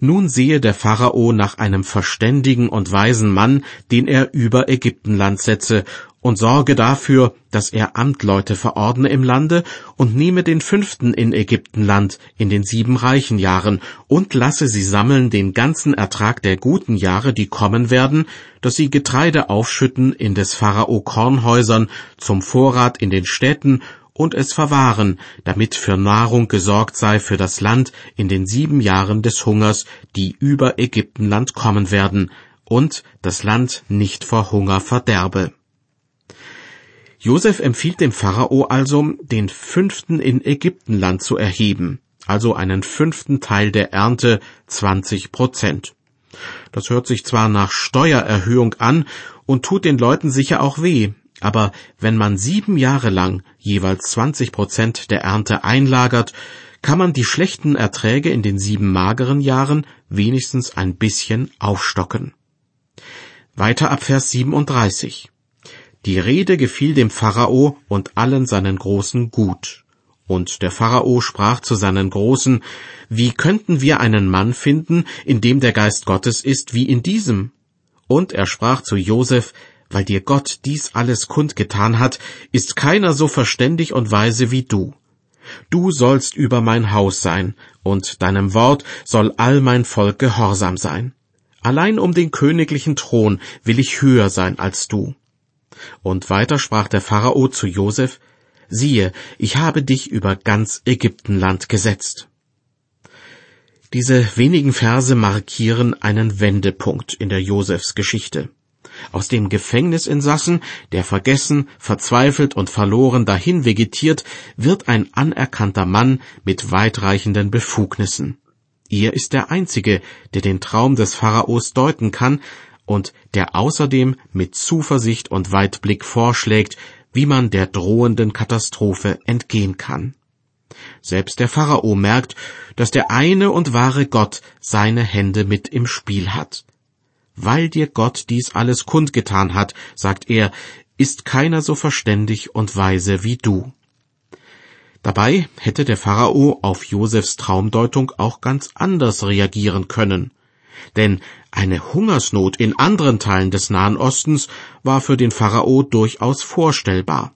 Nun 0.00 0.28
sehe 0.28 0.60
der 0.60 0.74
Pharao 0.74 1.32
nach 1.32 1.56
einem 1.56 1.82
verständigen 1.82 2.68
und 2.68 2.92
weisen 2.92 3.32
Mann, 3.32 3.64
den 3.90 4.06
er 4.06 4.34
über 4.34 4.68
Ägyptenland 4.68 5.40
setze, 5.40 5.84
und 6.26 6.38
sorge 6.38 6.74
dafür, 6.74 7.36
dass 7.52 7.70
er 7.70 7.96
Amtleute 7.96 8.56
verordne 8.56 9.10
im 9.10 9.22
Lande 9.22 9.62
und 9.96 10.16
nehme 10.16 10.42
den 10.42 10.60
fünften 10.60 11.14
in 11.14 11.32
Ägyptenland 11.32 12.18
in 12.36 12.50
den 12.50 12.64
sieben 12.64 12.96
reichen 12.96 13.38
Jahren 13.38 13.80
und 14.08 14.34
lasse 14.34 14.66
sie 14.66 14.82
sammeln 14.82 15.30
den 15.30 15.54
ganzen 15.54 15.94
Ertrag 15.94 16.42
der 16.42 16.56
guten 16.56 16.96
Jahre, 16.96 17.32
die 17.32 17.46
kommen 17.46 17.90
werden, 17.90 18.26
dass 18.60 18.74
sie 18.74 18.90
Getreide 18.90 19.50
aufschütten 19.50 20.12
in 20.12 20.34
des 20.34 20.52
Pharao 20.52 21.00
Kornhäusern 21.00 21.88
zum 22.16 22.42
Vorrat 22.42 23.00
in 23.00 23.10
den 23.10 23.24
Städten 23.24 23.82
und 24.12 24.34
es 24.34 24.52
verwahren, 24.52 25.20
damit 25.44 25.76
für 25.76 25.96
Nahrung 25.96 26.48
gesorgt 26.48 26.96
sei 26.96 27.20
für 27.20 27.36
das 27.36 27.60
Land 27.60 27.92
in 28.16 28.28
den 28.28 28.48
sieben 28.48 28.80
Jahren 28.80 29.22
des 29.22 29.46
Hungers, 29.46 29.84
die 30.16 30.34
über 30.40 30.80
Ägyptenland 30.80 31.54
kommen 31.54 31.92
werden, 31.92 32.32
und 32.64 33.04
das 33.22 33.44
Land 33.44 33.84
nicht 33.88 34.24
vor 34.24 34.50
Hunger 34.50 34.80
verderbe. 34.80 35.52
Josef 37.18 37.60
empfiehlt 37.60 38.00
dem 38.00 38.12
Pharao 38.12 38.64
also, 38.64 39.14
den 39.22 39.48
fünften 39.48 40.20
in 40.20 40.44
Ägyptenland 40.44 41.22
zu 41.22 41.36
erheben, 41.36 42.00
also 42.26 42.54
einen 42.54 42.82
fünften 42.82 43.40
Teil 43.40 43.70
der 43.70 43.92
Ernte, 43.92 44.40
20 44.66 45.32
Prozent. 45.32 45.94
Das 46.72 46.90
hört 46.90 47.06
sich 47.06 47.24
zwar 47.24 47.48
nach 47.48 47.70
Steuererhöhung 47.70 48.74
an 48.74 49.06
und 49.46 49.64
tut 49.64 49.84
den 49.84 49.98
Leuten 49.98 50.30
sicher 50.30 50.62
auch 50.62 50.82
weh, 50.82 51.12
aber 51.40 51.72
wenn 51.98 52.16
man 52.16 52.38
sieben 52.38 52.76
Jahre 52.76 53.10
lang 53.10 53.42
jeweils 53.58 54.10
20 54.10 54.52
Prozent 54.52 55.10
der 55.10 55.22
Ernte 55.22 55.64
einlagert, 55.64 56.32
kann 56.82 56.98
man 56.98 57.12
die 57.12 57.24
schlechten 57.24 57.74
Erträge 57.74 58.30
in 58.30 58.42
den 58.42 58.58
sieben 58.58 58.92
mageren 58.92 59.40
Jahren 59.40 59.86
wenigstens 60.08 60.76
ein 60.76 60.96
bisschen 60.96 61.50
aufstocken. 61.58 62.34
Weiter 63.54 63.90
ab 63.90 64.02
Vers 64.02 64.30
37. 64.30 65.30
Die 66.06 66.20
Rede 66.20 66.56
gefiel 66.56 66.94
dem 66.94 67.10
Pharao 67.10 67.78
und 67.88 68.12
allen 68.16 68.46
seinen 68.46 68.76
Großen 68.76 69.32
gut. 69.32 69.84
Und 70.28 70.62
der 70.62 70.70
Pharao 70.70 71.20
sprach 71.20 71.58
zu 71.58 71.74
seinen 71.74 72.10
Großen, 72.10 72.62
Wie 73.08 73.32
könnten 73.32 73.80
wir 73.80 73.98
einen 73.98 74.28
Mann 74.28 74.54
finden, 74.54 75.04
in 75.24 75.40
dem 75.40 75.58
der 75.58 75.72
Geist 75.72 76.06
Gottes 76.06 76.44
ist, 76.44 76.74
wie 76.74 76.84
in 76.84 77.02
diesem? 77.02 77.50
Und 78.06 78.32
er 78.32 78.46
sprach 78.46 78.82
zu 78.82 78.94
Josef, 78.94 79.52
weil 79.90 80.04
dir 80.04 80.20
Gott 80.20 80.60
dies 80.64 80.90
alles 80.94 81.26
kundgetan 81.26 81.98
hat, 81.98 82.20
ist 82.52 82.76
keiner 82.76 83.12
so 83.12 83.26
verständig 83.26 83.92
und 83.92 84.12
weise 84.12 84.52
wie 84.52 84.62
du. 84.62 84.94
Du 85.70 85.90
sollst 85.90 86.36
über 86.36 86.60
mein 86.60 86.92
Haus 86.92 87.20
sein, 87.20 87.56
und 87.82 88.22
deinem 88.22 88.54
Wort 88.54 88.84
soll 89.04 89.34
all 89.38 89.60
mein 89.60 89.84
Volk 89.84 90.20
gehorsam 90.20 90.76
sein. 90.76 91.14
Allein 91.62 91.98
um 91.98 92.14
den 92.14 92.30
königlichen 92.30 92.94
Thron 92.94 93.40
will 93.64 93.80
ich 93.80 94.02
höher 94.02 94.30
sein 94.30 94.60
als 94.60 94.86
du. 94.86 95.16
Und 96.02 96.30
weiter 96.30 96.58
sprach 96.58 96.88
der 96.88 97.00
Pharao 97.00 97.48
zu 97.48 97.66
Josef, 97.66 98.20
siehe, 98.68 99.12
ich 99.38 99.56
habe 99.56 99.82
dich 99.82 100.10
über 100.10 100.36
ganz 100.36 100.82
Ägyptenland 100.84 101.68
gesetzt. 101.68 102.28
Diese 103.92 104.36
wenigen 104.36 104.72
Verse 104.72 105.14
markieren 105.14 105.94
einen 106.02 106.40
Wendepunkt 106.40 107.14
in 107.14 107.28
der 107.28 107.40
Josefs 107.40 107.94
Geschichte. 107.94 108.50
Aus 109.12 109.28
dem 109.28 109.48
Gefängnisinsassen, 109.48 110.60
der 110.92 111.04
vergessen, 111.04 111.68
verzweifelt 111.78 112.54
und 112.54 112.70
verloren 112.70 113.24
dahin 113.26 113.64
vegetiert, 113.64 114.24
wird 114.56 114.88
ein 114.88 115.12
anerkannter 115.12 115.86
Mann 115.86 116.20
mit 116.44 116.72
weitreichenden 116.72 117.50
Befugnissen. 117.50 118.38
Er 118.88 119.14
ist 119.14 119.32
der 119.32 119.50
Einzige, 119.50 120.00
der 120.34 120.42
den 120.42 120.60
Traum 120.60 120.96
des 120.96 121.14
Pharaos 121.14 121.72
deuten 121.72 122.12
kann 122.12 122.40
und 122.86 123.12
der 123.34 123.54
außerdem 123.54 124.16
mit 124.32 124.54
Zuversicht 124.54 125.30
und 125.30 125.52
Weitblick 125.52 126.04
vorschlägt, 126.04 126.76
wie 127.12 127.26
man 127.26 127.50
der 127.50 127.66
drohenden 127.66 128.32
Katastrophe 128.32 129.18
entgehen 129.26 129.76
kann. 129.76 130.14
Selbst 131.02 131.40
der 131.40 131.48
Pharao 131.48 131.94
merkt, 131.94 132.34
dass 132.76 132.90
der 132.90 133.10
eine 133.10 133.50
und 133.50 133.72
wahre 133.72 134.06
Gott 134.06 134.42
seine 134.60 135.02
Hände 135.02 135.44
mit 135.44 135.68
im 135.68 135.86
Spiel 135.86 136.30
hat. 136.30 136.64
Weil 137.34 137.68
dir 137.68 137.86
Gott 137.86 138.26
dies 138.30 138.54
alles 138.54 138.86
kundgetan 138.86 139.54
hat, 139.54 139.74
sagt 139.94 140.30
er, 140.30 140.52
ist 140.96 141.24
keiner 141.24 141.60
so 141.62 141.74
verständig 141.74 142.54
und 142.54 142.76
weise 142.76 143.22
wie 143.22 143.36
du. 143.36 143.72
Dabei 145.02 145.48
hätte 145.60 145.84
der 145.84 145.96
Pharao 145.96 146.58
auf 146.62 146.84
Josefs 146.84 147.36
Traumdeutung 147.36 148.12
auch 148.16 148.40
ganz 148.40 148.70
anders 148.74 149.24
reagieren 149.24 149.86
können. 149.88 150.32
Denn 150.96 151.20
eine 151.50 151.92
Hungersnot 151.92 152.56
in 152.56 152.78
anderen 152.78 153.18
Teilen 153.18 153.50
des 153.50 153.70
Nahen 153.70 153.96
Ostens 153.96 154.48
war 154.82 155.00
für 155.00 155.16
den 155.16 155.30
Pharao 155.30 155.82
durchaus 155.82 156.42
vorstellbar. 156.42 157.34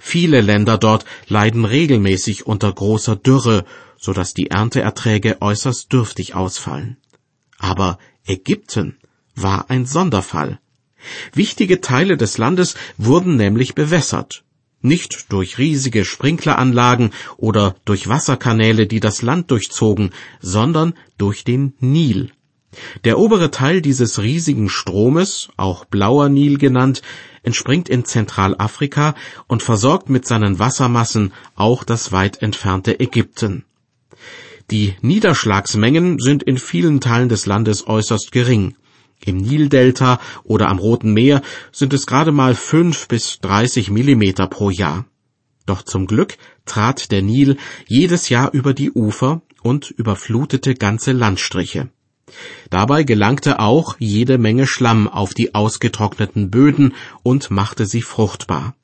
Viele 0.00 0.40
Länder 0.40 0.78
dort 0.78 1.04
leiden 1.28 1.64
regelmäßig 1.64 2.46
unter 2.46 2.72
großer 2.72 3.16
Dürre, 3.16 3.64
so 3.98 4.12
dass 4.12 4.34
die 4.34 4.50
Ernteerträge 4.50 5.40
äußerst 5.40 5.92
dürftig 5.92 6.34
ausfallen. 6.34 6.98
Aber 7.58 7.98
Ägypten 8.26 8.98
war 9.34 9.70
ein 9.70 9.86
Sonderfall. 9.86 10.60
Wichtige 11.32 11.80
Teile 11.80 12.16
des 12.16 12.38
Landes 12.38 12.76
wurden 12.96 13.36
nämlich 13.36 13.74
bewässert, 13.74 14.44
nicht 14.80 15.32
durch 15.32 15.58
riesige 15.58 16.04
Sprinkleranlagen 16.04 17.10
oder 17.36 17.74
durch 17.84 18.08
Wasserkanäle, 18.08 18.86
die 18.86 19.00
das 19.00 19.22
Land 19.22 19.50
durchzogen, 19.50 20.10
sondern 20.40 20.94
durch 21.18 21.44
den 21.44 21.74
Nil. 21.80 22.32
Der 23.04 23.18
obere 23.18 23.50
Teil 23.50 23.82
dieses 23.82 24.20
riesigen 24.20 24.68
Stromes, 24.68 25.48
auch 25.56 25.84
blauer 25.84 26.28
Nil 26.28 26.58
genannt, 26.58 27.02
entspringt 27.42 27.88
in 27.88 28.04
Zentralafrika 28.04 29.14
und 29.46 29.62
versorgt 29.62 30.08
mit 30.08 30.26
seinen 30.26 30.58
Wassermassen 30.58 31.32
auch 31.54 31.84
das 31.84 32.12
weit 32.12 32.42
entfernte 32.42 33.00
Ägypten. 33.00 33.64
Die 34.70 34.94
Niederschlagsmengen 35.02 36.18
sind 36.18 36.42
in 36.42 36.56
vielen 36.56 37.00
Teilen 37.00 37.28
des 37.28 37.44
Landes 37.44 37.86
äußerst 37.86 38.32
gering. 38.32 38.76
Im 39.24 39.36
Nildelta 39.36 40.20
oder 40.42 40.68
am 40.68 40.78
Roten 40.78 41.12
Meer 41.12 41.42
sind 41.72 41.92
es 41.92 42.06
gerade 42.06 42.32
mal 42.32 42.54
fünf 42.54 43.08
bis 43.08 43.38
dreißig 43.40 43.90
Millimeter 43.90 44.46
pro 44.46 44.70
Jahr. 44.70 45.06
Doch 45.66 45.82
zum 45.82 46.06
Glück 46.06 46.36
trat 46.66 47.10
der 47.10 47.22
Nil 47.22 47.56
jedes 47.86 48.28
Jahr 48.28 48.52
über 48.52 48.74
die 48.74 48.92
Ufer 48.92 49.42
und 49.62 49.90
überflutete 49.90 50.74
ganze 50.74 51.12
Landstriche. 51.12 51.88
Dabei 52.70 53.04
gelangte 53.04 53.60
auch 53.60 53.96
jede 53.98 54.38
Menge 54.38 54.66
Schlamm 54.66 55.08
auf 55.08 55.34
die 55.34 55.54
ausgetrockneten 55.54 56.50
Böden 56.50 56.94
und 57.22 57.50
machte 57.50 57.86
sie 57.86 58.02
fruchtbar. 58.02 58.74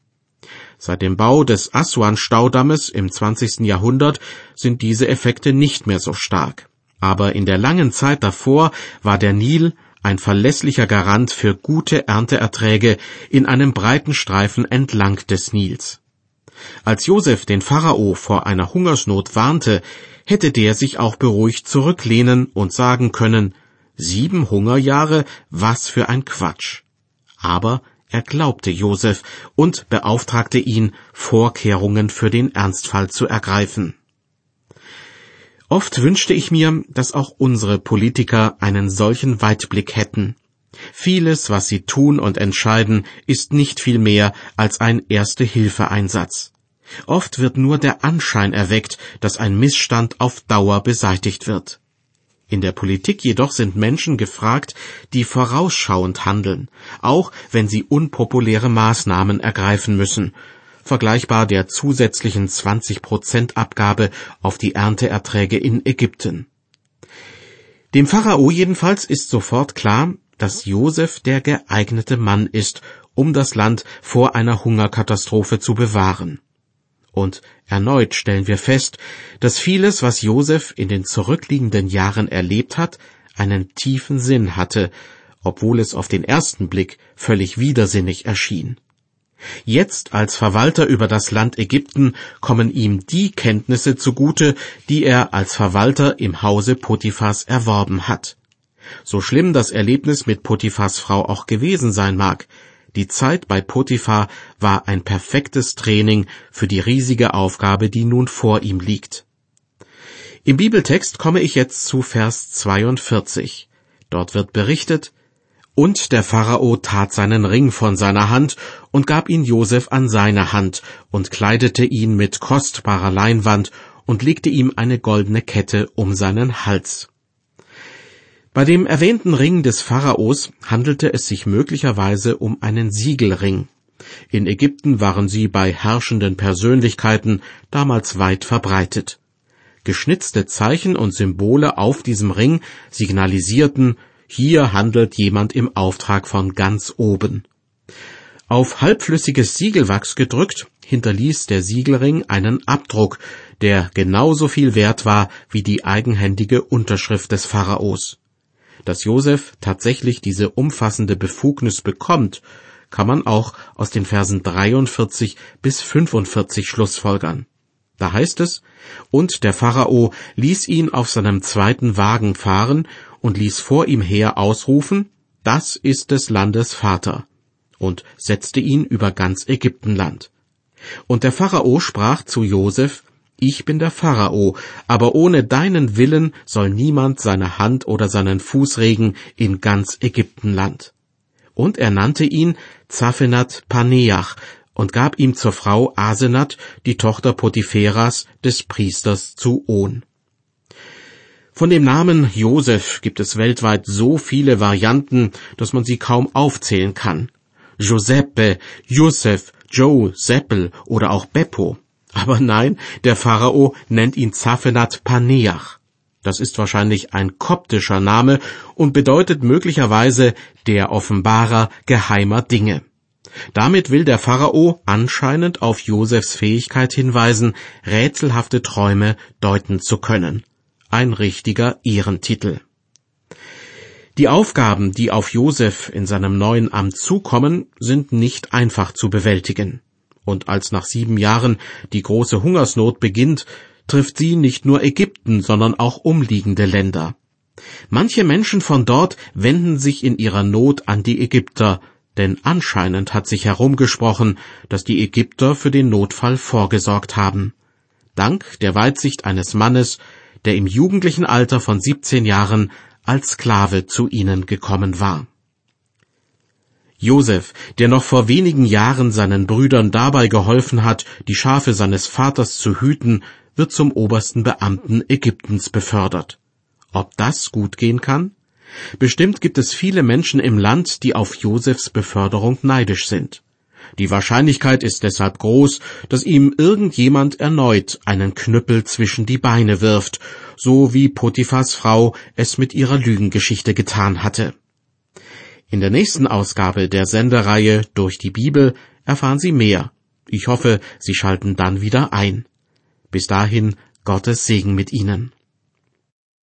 Seit 0.78 1.02
dem 1.02 1.16
Bau 1.16 1.44
des 1.44 1.74
Aswan-Staudammes 1.74 2.88
im 2.88 3.12
20. 3.12 3.60
Jahrhundert 3.60 4.20
sind 4.54 4.82
diese 4.82 5.08
Effekte 5.08 5.52
nicht 5.52 5.86
mehr 5.86 6.00
so 6.00 6.12
stark. 6.12 6.68
Aber 7.00 7.34
in 7.34 7.46
der 7.46 7.58
langen 7.58 7.92
Zeit 7.92 8.22
davor 8.22 8.70
war 9.02 9.18
der 9.18 9.32
Nil 9.32 9.74
ein 10.02 10.18
verlässlicher 10.18 10.86
Garant 10.86 11.30
für 11.30 11.54
gute 11.54 12.08
Ernteerträge 12.08 12.96
in 13.28 13.46
einem 13.46 13.72
breiten 13.74 14.14
Streifen 14.14 14.64
entlang 14.70 15.16
des 15.28 15.52
Nils. 15.52 16.00
Als 16.84 17.06
Josef 17.06 17.46
den 17.46 17.62
Pharao 17.62 18.14
vor 18.14 18.46
einer 18.46 18.72
Hungersnot 18.72 19.34
warnte, 19.34 19.82
hätte 20.30 20.52
der 20.52 20.74
sich 20.74 21.00
auch 21.00 21.16
beruhigt 21.16 21.66
zurücklehnen 21.66 22.46
und 22.54 22.72
sagen 22.72 23.10
können, 23.10 23.52
sieben 23.96 24.48
Hungerjahre, 24.48 25.24
was 25.50 25.88
für 25.88 26.08
ein 26.08 26.24
Quatsch. 26.24 26.82
Aber 27.36 27.82
er 28.08 28.22
glaubte 28.22 28.70
Josef 28.70 29.24
und 29.56 29.88
beauftragte 29.88 30.58
ihn, 30.58 30.92
Vorkehrungen 31.12 32.10
für 32.10 32.30
den 32.30 32.54
Ernstfall 32.54 33.10
zu 33.10 33.26
ergreifen. 33.26 33.96
Oft 35.68 36.00
wünschte 36.00 36.32
ich 36.32 36.52
mir, 36.52 36.84
dass 36.88 37.12
auch 37.12 37.30
unsere 37.36 37.80
Politiker 37.80 38.56
einen 38.60 38.88
solchen 38.88 39.42
Weitblick 39.42 39.96
hätten. 39.96 40.36
Vieles, 40.92 41.50
was 41.50 41.66
sie 41.66 41.82
tun 41.82 42.20
und 42.20 42.38
entscheiden, 42.38 43.04
ist 43.26 43.52
nicht 43.52 43.80
viel 43.80 43.98
mehr 43.98 44.32
als 44.56 44.80
ein 44.80 45.02
Erste-Hilfe-Einsatz. 45.08 46.52
Oft 47.06 47.38
wird 47.38 47.56
nur 47.56 47.78
der 47.78 48.04
Anschein 48.04 48.52
erweckt, 48.52 48.98
dass 49.20 49.36
ein 49.36 49.58
Missstand 49.58 50.20
auf 50.20 50.40
Dauer 50.42 50.82
beseitigt 50.82 51.46
wird. 51.46 51.80
In 52.48 52.60
der 52.60 52.72
Politik 52.72 53.24
jedoch 53.24 53.52
sind 53.52 53.76
Menschen 53.76 54.16
gefragt, 54.16 54.74
die 55.12 55.22
vorausschauend 55.22 56.24
handeln, 56.24 56.68
auch 57.00 57.30
wenn 57.52 57.68
sie 57.68 57.84
unpopuläre 57.84 58.68
Maßnahmen 58.68 59.38
ergreifen 59.38 59.96
müssen, 59.96 60.34
vergleichbar 60.82 61.46
der 61.46 61.68
zusätzlichen 61.68 62.48
20 62.48 63.02
Prozent 63.02 63.56
Abgabe 63.56 64.10
auf 64.42 64.58
die 64.58 64.74
Ernteerträge 64.74 65.58
in 65.58 65.86
Ägypten. 65.86 66.46
Dem 67.94 68.08
Pharao 68.08 68.50
jedenfalls 68.50 69.04
ist 69.04 69.28
sofort 69.28 69.76
klar, 69.76 70.14
dass 70.38 70.64
Josef 70.64 71.20
der 71.20 71.40
geeignete 71.40 72.16
Mann 72.16 72.46
ist, 72.46 72.82
um 73.14 73.32
das 73.32 73.54
Land 73.54 73.84
vor 74.02 74.34
einer 74.34 74.64
Hungerkatastrophe 74.64 75.60
zu 75.60 75.74
bewahren. 75.74 76.40
Und 77.12 77.42
erneut 77.66 78.14
stellen 78.14 78.46
wir 78.46 78.58
fest, 78.58 78.98
dass 79.40 79.58
vieles, 79.58 80.02
was 80.02 80.22
Josef 80.22 80.72
in 80.76 80.88
den 80.88 81.04
zurückliegenden 81.04 81.88
Jahren 81.88 82.28
erlebt 82.28 82.78
hat, 82.78 82.98
einen 83.36 83.74
tiefen 83.74 84.18
Sinn 84.18 84.56
hatte, 84.56 84.90
obwohl 85.42 85.80
es 85.80 85.94
auf 85.94 86.08
den 86.08 86.24
ersten 86.24 86.68
Blick 86.68 86.98
völlig 87.16 87.58
widersinnig 87.58 88.26
erschien. 88.26 88.76
Jetzt 89.64 90.12
als 90.12 90.36
Verwalter 90.36 90.86
über 90.86 91.08
das 91.08 91.30
Land 91.30 91.58
Ägypten 91.58 92.14
kommen 92.40 92.70
ihm 92.70 93.06
die 93.06 93.30
Kenntnisse 93.30 93.96
zugute, 93.96 94.54
die 94.88 95.04
er 95.04 95.32
als 95.32 95.54
Verwalter 95.54 96.18
im 96.18 96.42
Hause 96.42 96.76
Potiphas 96.76 97.44
erworben 97.44 98.06
hat. 98.06 98.36
So 99.04 99.20
schlimm 99.20 99.52
das 99.52 99.70
Erlebnis 99.70 100.26
mit 100.26 100.42
Potiphas 100.42 100.98
Frau 100.98 101.24
auch 101.24 101.46
gewesen 101.46 101.92
sein 101.92 102.16
mag, 102.16 102.48
die 102.96 103.08
Zeit 103.08 103.48
bei 103.48 103.60
Potiphar 103.60 104.28
war 104.58 104.88
ein 104.88 105.02
perfektes 105.02 105.74
Training 105.74 106.26
für 106.50 106.66
die 106.66 106.80
riesige 106.80 107.34
Aufgabe, 107.34 107.90
die 107.90 108.04
nun 108.04 108.28
vor 108.28 108.62
ihm 108.62 108.80
liegt. 108.80 109.26
Im 110.42 110.56
Bibeltext 110.56 111.18
komme 111.18 111.40
ich 111.40 111.54
jetzt 111.54 111.84
zu 111.84 112.02
Vers 112.02 112.50
42. 112.50 113.68
Dort 114.08 114.34
wird 114.34 114.52
berichtet, 114.52 115.12
und 115.74 116.12
der 116.12 116.22
Pharao 116.22 116.76
tat 116.76 117.12
seinen 117.12 117.44
Ring 117.44 117.70
von 117.70 117.96
seiner 117.96 118.28
Hand 118.28 118.56
und 118.90 119.06
gab 119.06 119.28
ihn 119.28 119.44
Josef 119.44 119.88
an 119.90 120.08
seine 120.08 120.52
Hand 120.52 120.82
und 121.10 121.30
kleidete 121.30 121.84
ihn 121.84 122.16
mit 122.16 122.40
kostbarer 122.40 123.10
Leinwand 123.10 123.70
und 124.04 124.22
legte 124.22 124.48
ihm 124.48 124.72
eine 124.76 124.98
goldene 124.98 125.42
Kette 125.42 125.88
um 125.94 126.14
seinen 126.14 126.66
Hals. 126.66 127.09
Bei 128.52 128.64
dem 128.64 128.84
erwähnten 128.84 129.34
Ring 129.34 129.62
des 129.62 129.80
Pharaos 129.80 130.50
handelte 130.66 131.14
es 131.14 131.28
sich 131.28 131.46
möglicherweise 131.46 132.36
um 132.36 132.60
einen 132.60 132.90
Siegelring. 132.90 133.68
In 134.28 134.48
Ägypten 134.48 134.98
waren 134.98 135.28
sie 135.28 135.46
bei 135.46 135.72
herrschenden 135.72 136.36
Persönlichkeiten 136.36 137.42
damals 137.70 138.18
weit 138.18 138.44
verbreitet. 138.44 139.20
Geschnitzte 139.84 140.46
Zeichen 140.46 140.96
und 140.96 141.14
Symbole 141.14 141.78
auf 141.78 142.02
diesem 142.02 142.32
Ring 142.32 142.60
signalisierten, 142.90 143.96
hier 144.26 144.72
handelt 144.72 145.16
jemand 145.16 145.54
im 145.54 145.76
Auftrag 145.76 146.26
von 146.26 146.54
ganz 146.54 146.92
oben. 146.96 147.44
Auf 148.48 148.80
halbflüssiges 148.80 149.56
Siegelwachs 149.56 150.16
gedrückt, 150.16 150.66
hinterließ 150.84 151.46
der 151.46 151.62
Siegelring 151.62 152.24
einen 152.24 152.66
Abdruck, 152.66 153.20
der 153.60 153.92
genauso 153.94 154.48
viel 154.48 154.74
wert 154.74 155.04
war 155.04 155.28
wie 155.50 155.62
die 155.62 155.84
eigenhändige 155.84 156.62
Unterschrift 156.62 157.30
des 157.30 157.46
Pharaos. 157.46 158.19
Dass 158.84 159.04
Josef 159.04 159.54
tatsächlich 159.60 160.20
diese 160.20 160.50
umfassende 160.50 161.16
Befugnis 161.16 161.82
bekommt, 161.82 162.42
kann 162.90 163.06
man 163.06 163.26
auch 163.26 163.54
aus 163.74 163.90
den 163.90 164.04
Versen 164.04 164.42
43 164.42 165.36
bis 165.62 165.80
45 165.80 166.68
schlussfolgern. 166.68 167.46
Da 167.98 168.12
heißt 168.12 168.40
es, 168.40 168.62
und 169.10 169.44
der 169.44 169.52
Pharao 169.52 170.12
ließ 170.34 170.68
ihn 170.68 170.88
auf 170.88 171.10
seinem 171.10 171.42
zweiten 171.42 171.96
Wagen 171.96 172.34
fahren 172.34 172.88
und 173.20 173.36
ließ 173.36 173.60
vor 173.60 173.86
ihm 173.86 174.00
her 174.00 174.38
ausrufen, 174.38 175.10
das 175.44 175.76
ist 175.76 176.10
des 176.10 176.30
Landes 176.30 176.74
Vater, 176.74 177.26
und 177.78 178.04
setzte 178.16 178.60
ihn 178.60 178.84
über 178.84 179.10
ganz 179.10 179.46
Ägyptenland. 179.46 180.30
Und 181.06 181.24
der 181.24 181.32
Pharao 181.32 181.78
sprach 181.78 182.24
zu 182.24 182.42
Josef, 182.42 183.04
ich 183.40 183.64
bin 183.64 183.78
der 183.78 183.90
Pharao, 183.90 184.56
aber 184.86 185.14
ohne 185.14 185.44
deinen 185.44 185.96
Willen 185.96 186.32
soll 186.44 186.70
niemand 186.70 187.20
seine 187.20 187.58
Hand 187.58 187.86
oder 187.86 188.08
seinen 188.08 188.40
Fuß 188.40 188.78
regen 188.78 189.14
in 189.36 189.60
ganz 189.60 189.98
Ägyptenland. 190.00 190.92
Und 191.54 191.78
er 191.78 191.90
nannte 191.90 192.24
ihn 192.24 192.56
Zaphenat 192.88 193.64
Paneach 193.68 194.36
und 194.74 194.92
gab 194.92 195.18
ihm 195.18 195.34
zur 195.34 195.52
Frau 195.52 195.92
Asenat, 195.96 196.56
die 196.86 196.96
Tochter 196.96 197.32
Potipheras 197.32 198.26
des 198.44 198.62
Priesters 198.62 199.34
zu 199.34 199.64
On. 199.68 200.04
Von 201.52 201.68
dem 201.68 201.84
Namen 201.84 202.30
Josef 202.34 203.02
gibt 203.02 203.20
es 203.20 203.36
weltweit 203.36 203.84
so 203.84 204.16
viele 204.16 204.60
Varianten, 204.60 205.32
dass 205.58 205.74
man 205.74 205.84
sie 205.84 205.98
kaum 205.98 206.34
aufzählen 206.34 206.94
kann. 206.94 207.30
Giuseppe, 207.78 208.58
Josef, 208.86 209.52
Joe, 209.70 210.12
Seppel 210.14 210.70
oder 210.86 211.10
auch 211.10 211.26
Beppo. 211.26 211.76
Aber 212.12 212.40
nein, 212.40 212.78
der 213.04 213.16
Pharao 213.16 213.74
nennt 213.88 214.16
ihn 214.16 214.32
Zaphenat 214.32 215.04
Paneach. 215.04 215.78
Das 216.22 216.38
ist 216.38 216.58
wahrscheinlich 216.58 217.14
ein 217.14 217.38
koptischer 217.38 218.00
Name 218.00 218.40
und 218.74 218.92
bedeutet 218.92 219.42
möglicherweise 219.42 220.34
der 220.66 220.92
Offenbarer 220.92 221.70
geheimer 221.86 222.42
Dinge. 222.42 222.82
Damit 223.54 223.90
will 223.90 224.04
der 224.04 224.18
Pharao 224.18 224.82
anscheinend 224.86 225.62
auf 225.62 225.80
Josefs 225.80 226.34
Fähigkeit 226.34 226.92
hinweisen, 226.92 227.54
rätselhafte 227.86 228.60
Träume 228.60 229.16
deuten 229.40 229.80
zu 229.80 229.98
können. 229.98 230.42
Ein 230.90 231.12
richtiger 231.12 231.78
Ehrentitel. 231.84 232.60
Die 234.18 234.28
Aufgaben, 234.28 234.92
die 234.92 235.12
auf 235.12 235.32
Josef 235.32 235.88
in 235.88 236.04
seinem 236.04 236.36
neuen 236.36 236.72
Amt 236.72 236.96
zukommen, 236.96 237.66
sind 237.78 238.12
nicht 238.12 238.52
einfach 238.52 238.92
zu 238.92 239.08
bewältigen. 239.08 239.80
Und 240.30 240.48
als 240.48 240.72
nach 240.72 240.84
sieben 240.84 241.18
Jahren 241.18 241.58
die 241.92 242.02
große 242.02 242.42
Hungersnot 242.42 243.00
beginnt, 243.00 243.46
trifft 243.86 244.16
sie 244.16 244.36
nicht 244.36 244.64
nur 244.64 244.82
Ägypten, 244.82 245.42
sondern 245.42 245.74
auch 245.74 245.98
umliegende 245.98 246.64
Länder. 246.64 247.16
Manche 247.88 248.24
Menschen 248.24 248.60
von 248.60 248.84
dort 248.84 249.16
wenden 249.34 249.78
sich 249.78 250.04
in 250.04 250.16
ihrer 250.16 250.42
Not 250.42 250.88
an 250.88 251.02
die 251.02 251.20
Ägypter, 251.20 251.80
denn 252.16 252.38
anscheinend 252.42 253.12
hat 253.12 253.26
sich 253.26 253.44
herumgesprochen, 253.44 254.38
dass 254.68 254.84
die 254.84 255.02
Ägypter 255.02 255.54
für 255.54 255.70
den 255.70 255.88
Notfall 255.88 256.36
vorgesorgt 256.36 257.16
haben. 257.16 257.52
Dank 258.14 258.58
der 258.60 258.74
Weitsicht 258.74 259.24
eines 259.24 259.54
Mannes, 259.54 259.98
der 260.44 260.56
im 260.56 260.66
jugendlichen 260.66 261.26
Alter 261.26 261.60
von 261.60 261.80
17 261.80 262.24
Jahren 262.24 262.70
als 263.04 263.30
Sklave 263.30 263.86
zu 263.86 264.08
ihnen 264.08 264.46
gekommen 264.46 265.00
war. 265.00 265.26
Josef, 267.02 267.54
der 267.78 267.88
noch 267.88 268.04
vor 268.04 268.28
wenigen 268.28 268.66
Jahren 268.66 269.10
seinen 269.10 269.46
Brüdern 269.46 269.90
dabei 269.90 270.28
geholfen 270.28 270.84
hat, 270.84 271.06
die 271.26 271.34
Schafe 271.34 271.72
seines 271.72 272.06
Vaters 272.06 272.58
zu 272.58 272.82
hüten, 272.82 273.24
wird 273.56 273.72
zum 273.72 273.90
obersten 273.92 274.42
Beamten 274.42 275.02
Ägyptens 275.08 275.70
befördert. 275.70 276.38
Ob 276.92 277.16
das 277.16 277.52
gut 277.52 277.78
gehen 277.78 278.02
kann? 278.02 278.32
Bestimmt 278.98 279.40
gibt 279.40 279.56
es 279.56 279.72
viele 279.72 280.02
Menschen 280.02 280.40
im 280.40 280.58
Land, 280.58 281.02
die 281.02 281.14
auf 281.14 281.36
Josefs 281.36 281.88
Beförderung 281.88 282.58
neidisch 282.62 283.08
sind. 283.08 283.42
Die 283.98 284.10
Wahrscheinlichkeit 284.10 284.82
ist 284.82 285.02
deshalb 285.02 285.38
groß, 285.38 285.80
dass 286.10 286.24
ihm 286.24 286.54
irgendjemand 286.56 287.40
erneut 287.40 287.98
einen 288.04 288.34
Knüppel 288.34 288.84
zwischen 288.84 289.24
die 289.24 289.38
Beine 289.38 289.80
wirft, 289.80 290.20
so 290.56 290.92
wie 290.92 291.08
Potiphas 291.08 291.74
Frau 291.74 292.14
es 292.36 292.58
mit 292.58 292.74
ihrer 292.74 292.98
Lügengeschichte 292.98 293.72
getan 293.72 294.22
hatte. 294.22 294.54
In 295.72 295.80
der 295.80 295.90
nächsten 295.90 296.26
Ausgabe 296.26 296.88
der 296.88 297.06
Sendereihe 297.06 297.82
Durch 297.94 298.18
die 298.18 298.30
Bibel 298.30 298.74
erfahren 299.04 299.38
Sie 299.38 299.52
mehr. 299.52 299.92
Ich 300.26 300.48
hoffe, 300.48 300.80
Sie 300.98 301.14
schalten 301.14 301.54
dann 301.54 301.80
wieder 301.80 302.12
ein. 302.12 302.46
Bis 303.12 303.28
dahin 303.28 303.76
Gottes 304.04 304.46
Segen 304.46 304.74
mit 304.74 304.92
Ihnen. 304.92 305.32